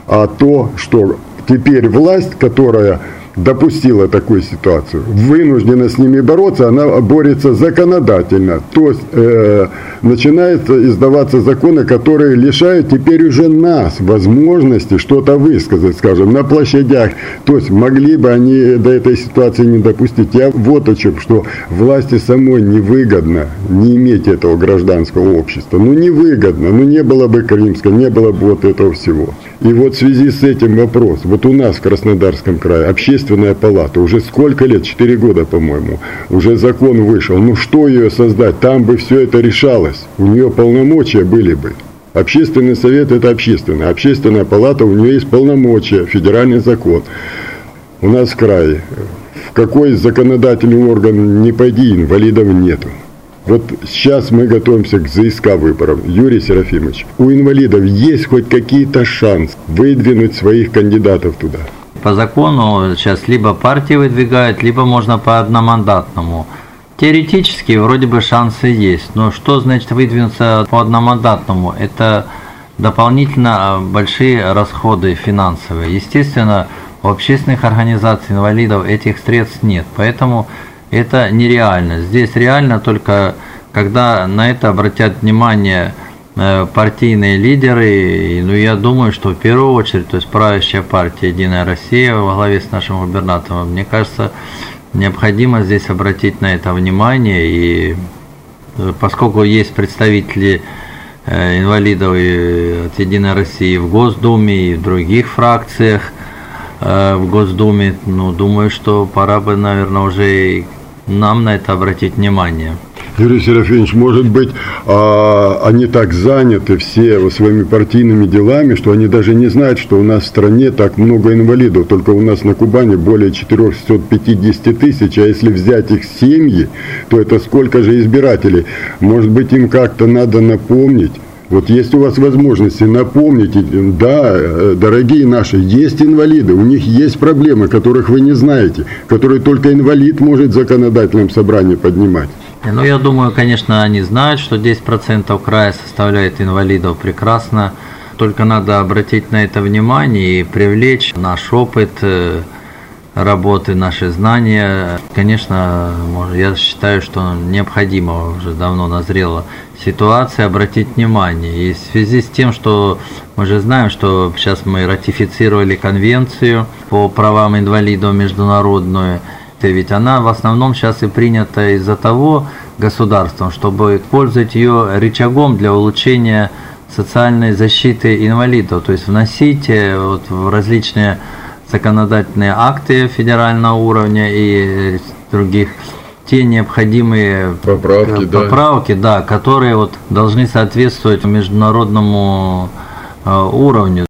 А 0.07 0.27
то, 0.27 0.71
что 0.75 1.17
теперь 1.47 1.87
власть, 1.87 2.35
которая 2.37 2.99
допустила 3.43 4.07
такую 4.07 4.41
ситуацию, 4.41 5.03
вынуждена 5.05 5.89
с 5.89 5.97
ними 5.97 6.21
бороться, 6.21 6.67
она 6.67 6.99
борется 7.01 7.53
законодательно. 7.53 8.61
То 8.73 8.89
есть 8.89 9.01
э, 9.11 9.67
начинают 10.01 10.69
издаваться 10.69 11.41
законы, 11.41 11.85
которые 11.85 12.35
лишают 12.35 12.89
теперь 12.89 13.27
уже 13.27 13.47
нас 13.47 13.97
возможности 13.99 14.97
что-то 14.97 15.37
высказать, 15.37 15.97
скажем, 15.97 16.31
на 16.33 16.43
площадях. 16.43 17.11
То 17.45 17.57
есть 17.57 17.69
могли 17.69 18.17
бы 18.17 18.29
они 18.29 18.75
до 18.75 18.91
этой 18.91 19.17
ситуации 19.17 19.65
не 19.65 19.79
допустить. 19.79 20.29
Я 20.33 20.49
вот 20.49 20.89
о 20.89 20.95
чем, 20.95 21.19
что 21.19 21.45
власти 21.69 22.17
самой 22.17 22.61
невыгодно 22.61 23.47
не 23.69 23.95
иметь 23.95 24.27
этого 24.27 24.57
гражданского 24.57 25.37
общества. 25.37 25.77
Ну 25.77 25.93
невыгодно, 25.93 26.69
ну 26.69 26.83
не 26.83 27.03
было 27.03 27.27
бы 27.27 27.43
Крымска, 27.43 27.89
не 27.89 28.09
было 28.09 28.31
бы 28.31 28.49
вот 28.49 28.65
этого 28.65 28.93
всего. 28.93 29.33
И 29.61 29.73
вот 29.73 29.93
в 29.93 29.97
связи 29.97 30.31
с 30.31 30.41
этим 30.41 30.77
вопрос. 30.77 31.19
Вот 31.25 31.45
у 31.45 31.51
нас 31.51 31.75
в 31.75 31.81
Краснодарском 31.81 32.59
крае 32.59 32.85
общественная 32.85 33.53
палата 33.53 33.99
уже 33.99 34.21
сколько 34.21 34.63
лет? 34.65 34.83
Четыре 34.83 35.17
года, 35.17 35.43
по-моему. 35.43 35.99
Уже 36.29 36.55
закон 36.55 37.03
вышел. 37.03 37.37
Ну 37.37 37.57
что 37.57 37.89
ее 37.89 38.09
создать? 38.09 38.61
Там 38.61 38.83
бы 38.83 38.95
все 38.95 39.19
это 39.21 39.41
решалось. 39.41 40.05
У 40.17 40.27
нее 40.27 40.49
полномочия 40.49 41.25
были 41.25 41.55
бы. 41.55 41.73
Общественный 42.13 42.77
совет– 42.77 43.11
это 43.13 43.29
общественная. 43.29 43.89
Общественная 43.89 44.45
палата, 44.45 44.85
у 44.85 44.93
нее 44.93 45.15
есть 45.15 45.27
полномочия, 45.27 46.05
федеральный 46.05 46.59
закон. 46.59 47.03
У 48.01 48.07
нас 48.07 48.29
в 48.29 48.37
крае. 48.37 48.81
В 49.49 49.51
какой 49.51 49.91
законодательный 49.93 50.85
орган 50.89 51.41
не 51.41 51.51
пойди, 51.51 51.91
инвалидов 51.91 52.47
нету. 52.47 52.87
Вот 53.45 53.63
сейчас 53.87 54.31
мы 54.31 54.47
готовимся 54.47 54.99
к 54.99 55.07
ЗСК 55.07 55.55
выборам. 55.55 56.01
Юрий 56.05 56.39
Серафимович, 56.39 57.05
у 57.17 57.31
инвалидов 57.31 57.83
есть 57.83 58.27
хоть 58.27 58.47
какие-то 58.49 59.05
шансы 59.05 59.55
выдвинуть 59.67 60.35
своих 60.35 60.71
кандидатов 60.71 61.35
туда? 61.37 61.59
По 62.03 62.13
закону 62.13 62.95
сейчас 62.95 63.27
либо 63.27 63.53
партии 63.53 63.95
выдвигают, 63.95 64.63
либо 64.63 64.85
можно 64.85 65.17
по 65.17 65.39
одномандатному. 65.39 66.47
Теоретически 66.97 67.77
вроде 67.77 68.07
бы 68.07 68.21
шансы 68.21 68.67
есть, 68.67 69.15
но 69.15 69.31
что 69.31 69.59
значит 69.59 69.91
выдвинуться 69.91 70.67
по 70.69 70.81
одномандатному? 70.81 71.73
Это 71.77 72.27
дополнительно 72.77 73.79
большие 73.81 74.51
расходы 74.53 75.15
финансовые. 75.15 75.95
Естественно, 75.95 76.67
у 77.01 77.07
общественных 77.07 77.63
организаций 77.63 78.35
инвалидов 78.35 78.85
этих 78.85 79.19
средств 79.19 79.63
нет, 79.63 79.85
поэтому 79.95 80.47
это 80.91 81.29
нереально. 81.31 82.01
Здесь 82.01 82.35
реально 82.35 82.79
только 82.79 83.35
когда 83.71 84.25
на 84.27 84.49
это 84.49 84.69
обратят 84.69 85.21
внимание 85.21 85.93
э, 86.35 86.65
партийные 86.73 87.37
лидеры, 87.37 88.41
ну 88.43 88.53
я 88.53 88.75
думаю, 88.75 89.11
что 89.11 89.29
в 89.29 89.35
первую 89.35 89.73
очередь, 89.73 90.07
то 90.07 90.15
есть 90.15 90.27
правящая 90.27 90.81
партия 90.81 91.29
Единая 91.29 91.65
Россия 91.65 92.15
во 92.15 92.33
главе 92.33 92.61
с 92.61 92.71
нашим 92.71 92.99
губернатором, 92.99 93.71
мне 93.71 93.85
кажется, 93.85 94.31
необходимо 94.93 95.61
здесь 95.61 95.89
обратить 95.89 96.41
на 96.41 96.55
это 96.55 96.73
внимание 96.73 97.47
и 97.47 97.95
э, 98.77 98.93
поскольку 98.99 99.43
есть 99.43 99.73
представители 99.75 100.63
э, 101.27 101.59
инвалидов 101.59 102.13
от 102.13 102.99
Единой 102.99 103.33
России 103.33 103.77
в 103.77 103.89
Госдуме 103.89 104.71
и 104.71 104.73
в 104.73 104.81
других 104.81 105.27
фракциях 105.27 106.11
в 106.81 107.25
Госдуме, 107.29 107.97
ну 108.05 108.31
думаю, 108.31 108.69
что 108.69 109.05
пора 109.05 109.41
бы, 109.41 109.57
наверное, 109.57 110.03
уже 110.03 110.63
нам 111.09 111.43
на 111.43 111.55
это 111.55 111.73
обратить 111.73 112.15
внимание. 112.15 112.77
Юрий 113.19 113.41
Серафимович, 113.41 113.93
может 113.93 114.27
быть, 114.27 114.51
а, 114.85 115.61
они 115.65 115.87
так 115.87 116.13
заняты 116.13 116.77
все 116.77 117.29
своими 117.29 117.63
партийными 117.63 118.25
делами, 118.25 118.75
что 118.75 118.91
они 118.91 119.07
даже 119.07 119.35
не 119.35 119.47
знают, 119.47 119.77
что 119.77 119.99
у 119.99 120.03
нас 120.03 120.23
в 120.23 120.27
стране 120.27 120.71
так 120.71 120.97
много 120.97 121.33
инвалидов. 121.33 121.87
Только 121.87 122.11
у 122.11 122.21
нас 122.21 122.45
на 122.45 122.53
Кубани 122.53 122.95
более 122.95 123.31
450 123.31 124.79
тысяч, 124.79 125.17
а 125.17 125.27
если 125.27 125.51
взять 125.51 125.91
их 125.91 126.05
семьи, 126.05 126.69
то 127.09 127.19
это 127.19 127.39
сколько 127.39 127.83
же 127.83 127.99
избирателей? 127.99 128.65
Может 129.01 129.29
быть, 129.29 129.51
им 129.51 129.67
как-то 129.67 130.07
надо 130.07 130.39
напомнить, 130.39 131.11
вот 131.49 131.69
есть 131.69 131.93
у 131.95 131.99
вас 131.99 132.17
возможности, 132.17 132.83
напомните, 132.83 133.61
да, 133.61 134.33
э, 134.33 134.75
дорогие 134.77 135.25
наши, 135.25 135.57
есть 135.57 136.01
инвалиды, 136.01 136.53
у 136.53 136.61
них 136.61 136.83
есть 136.83 137.17
проблемы, 137.19 137.67
которых 137.67 138.09
вы 138.09 138.21
не 138.21 138.33
знаете, 138.33 138.85
которые 139.07 139.41
только 139.41 139.73
инвалид 139.73 140.19
может 140.19 140.51
в 140.51 140.53
законодательном 140.53 141.29
собрании 141.29 141.75
поднимать. 141.75 142.29
Ну, 142.65 142.83
я 142.83 142.97
думаю, 142.97 143.31
конечно, 143.31 143.81
они 143.81 144.01
знают, 144.01 144.39
что 144.39 144.57
10% 144.57 145.39
края 145.39 145.73
составляет 145.73 146.41
инвалидов 146.41 146.97
прекрасно. 147.01 147.73
Только 148.17 148.43
надо 148.43 148.81
обратить 148.81 149.31
на 149.31 149.45
это 149.45 149.61
внимание 149.61 150.41
и 150.41 150.43
привлечь 150.43 151.13
наш 151.15 151.53
опыт, 151.53 151.89
э, 152.01 152.41
работы, 153.23 153.75
наши 153.75 154.09
знания. 154.11 154.99
Конечно, 155.13 155.93
я 156.33 156.55
считаю, 156.55 157.01
что 157.01 157.33
необходимо, 157.33 158.29
уже 158.29 158.53
давно 158.53 158.87
назрела 158.87 159.45
ситуация, 159.83 160.45
обратить 160.45 160.95
внимание. 160.95 161.69
И 161.69 161.73
в 161.73 161.77
связи 161.77 162.21
с 162.21 162.27
тем, 162.27 162.53
что 162.53 162.99
мы 163.35 163.45
же 163.45 163.59
знаем, 163.59 163.89
что 163.89 164.33
сейчас 164.37 164.65
мы 164.65 164.85
ратифицировали 164.85 165.75
конвенцию 165.75 166.65
по 166.89 167.09
правам 167.09 167.57
инвалидов 167.57 168.13
международную, 168.13 169.21
ведь 169.61 169.91
она 169.91 170.21
в 170.21 170.27
основном 170.27 170.73
сейчас 170.73 171.03
и 171.03 171.07
принята 171.07 171.75
из-за 171.75 171.97
того 171.97 172.47
государством, 172.77 173.51
чтобы 173.51 174.01
пользовать 174.09 174.55
ее 174.55 174.97
рычагом 174.97 175.57
для 175.57 175.73
улучшения 175.73 176.49
социальной 176.95 177.51
защиты 177.51 178.25
инвалидов, 178.25 178.83
то 178.85 178.91
есть 178.91 179.07
вносить 179.07 179.69
э, 179.69 179.97
вот 179.97 180.29
в 180.29 180.49
различные 180.49 181.19
законодательные 181.71 182.53
акты 182.55 183.07
федерального 183.07 183.75
уровня 183.75 184.29
и 184.31 184.99
других 185.31 185.69
те 186.25 186.43
необходимые 186.43 187.55
поправки, 187.55 188.25
поправки 188.25 188.93
да. 188.93 189.19
да, 189.19 189.25
которые 189.25 189.75
вот 189.75 189.93
должны 190.11 190.45
соответствовать 190.45 191.23
международному 191.23 192.69
э, 193.25 193.49
уровню. 193.51 194.05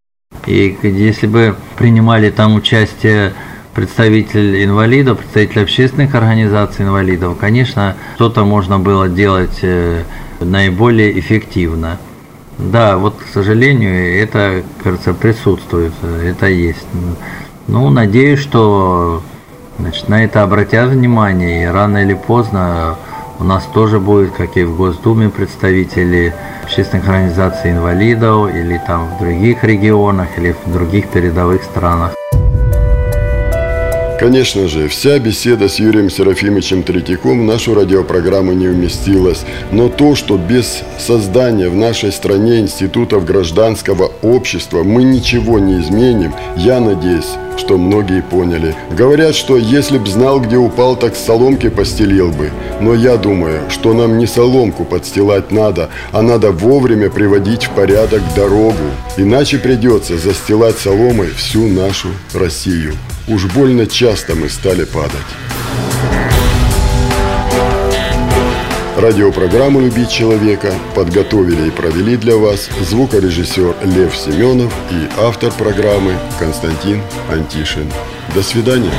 И 0.46 0.78
если 0.84 1.28
бы 1.28 1.56
принимали 1.78 2.30
там 2.30 2.56
участие 2.56 3.34
представитель 3.74 4.66
инвалидов, 4.66 5.20
представитель 5.20 5.62
общественных 5.62 6.14
организаций 6.14 6.84
инвалидов, 6.84 7.38
конечно, 7.40 7.96
что-то 8.16 8.44
можно 8.44 8.80
было 8.80 9.08
делать 9.08 9.60
э, 9.62 10.04
наиболее 10.42 11.18
эффективно. 11.18 12.00
Да, 12.58 12.98
вот, 12.98 13.16
к 13.16 13.34
сожалению, 13.34 14.22
это, 14.22 14.64
кажется, 14.84 15.14
присутствует, 15.14 15.94
это 16.04 16.48
есть. 16.48 16.86
Ну, 17.72 17.92
надеюсь, 17.92 18.40
что 18.40 19.22
значит, 19.78 20.10
на 20.10 20.24
это 20.24 20.42
обратят 20.42 20.90
внимание, 20.90 21.64
и 21.64 21.66
рано 21.68 22.00
или 22.00 22.16
поздно 22.16 22.96
у 23.38 23.44
нас 23.44 23.64
тоже 23.72 24.00
будет, 24.00 24.32
как 24.32 24.58
и 24.58 24.64
в 24.64 24.76
Госдуме, 24.76 25.30
представители 25.30 26.34
общественных 26.64 27.08
организаций 27.08 27.70
инвалидов, 27.70 28.50
или 28.52 28.82
там 28.88 29.08
в 29.16 29.20
других 29.20 29.64
регионах, 29.64 30.30
или 30.38 30.56
в 30.66 30.72
других 30.74 31.10
передовых 31.10 31.62
странах. 31.62 32.19
Конечно 34.20 34.68
же, 34.68 34.90
вся 34.90 35.18
беседа 35.18 35.70
с 35.70 35.80
Юрием 35.80 36.10
Серафимовичем 36.10 36.84
Третьяком 36.84 37.40
в 37.40 37.44
нашу 37.46 37.74
радиопрограмму 37.74 38.52
не 38.52 38.68
уместилась. 38.68 39.46
Но 39.72 39.88
то, 39.88 40.14
что 40.14 40.36
без 40.36 40.84
создания 40.98 41.70
в 41.70 41.76
нашей 41.76 42.12
стране 42.12 42.60
институтов 42.60 43.24
гражданского 43.24 44.12
общества 44.22 44.84
мы 44.84 45.04
ничего 45.04 45.58
не 45.58 45.80
изменим, 45.80 46.34
я 46.58 46.82
надеюсь, 46.82 47.30
что 47.56 47.78
многие 47.78 48.22
поняли. 48.22 48.76
Говорят, 48.92 49.36
что 49.36 49.56
если 49.56 49.98
б 49.98 50.06
знал, 50.06 50.42
где 50.42 50.58
упал, 50.58 50.98
так 50.98 51.16
соломки 51.16 51.70
постелил 51.70 52.30
бы. 52.30 52.52
Но 52.82 52.94
я 52.94 53.16
думаю, 53.16 53.62
что 53.70 53.94
нам 53.94 54.18
не 54.18 54.28
соломку 54.28 54.84
подстилать 54.84 55.50
надо, 55.50 55.92
а 56.12 56.22
надо 56.22 56.52
вовремя 56.52 57.10
приводить 57.10 57.68
в 57.68 57.70
порядок 57.70 58.22
дорогу. 58.36 58.76
Иначе 59.16 59.60
придется 59.60 60.18
застилать 60.18 60.78
соломой 60.78 61.30
всю 61.30 61.70
нашу 61.70 62.10
Россию. 62.34 62.96
Уж 63.30 63.46
больно 63.46 63.86
часто 63.86 64.34
мы 64.34 64.50
стали 64.50 64.86
падать. 64.86 65.14
Радиопрограмму 68.98 69.82
«Любить 69.82 70.10
человека» 70.10 70.74
подготовили 70.96 71.68
и 71.68 71.72
провели 71.72 72.18
для 72.18 72.38
вас 72.38 72.70
звукорежиссер 72.82 73.76
Лев 73.84 74.18
Семенов 74.18 74.74
и 74.90 75.08
автор 75.20 75.52
программы 75.52 76.16
Константин 76.40 77.04
Антишин. 77.32 77.92
До 78.34 78.42
свидания. 78.42 78.92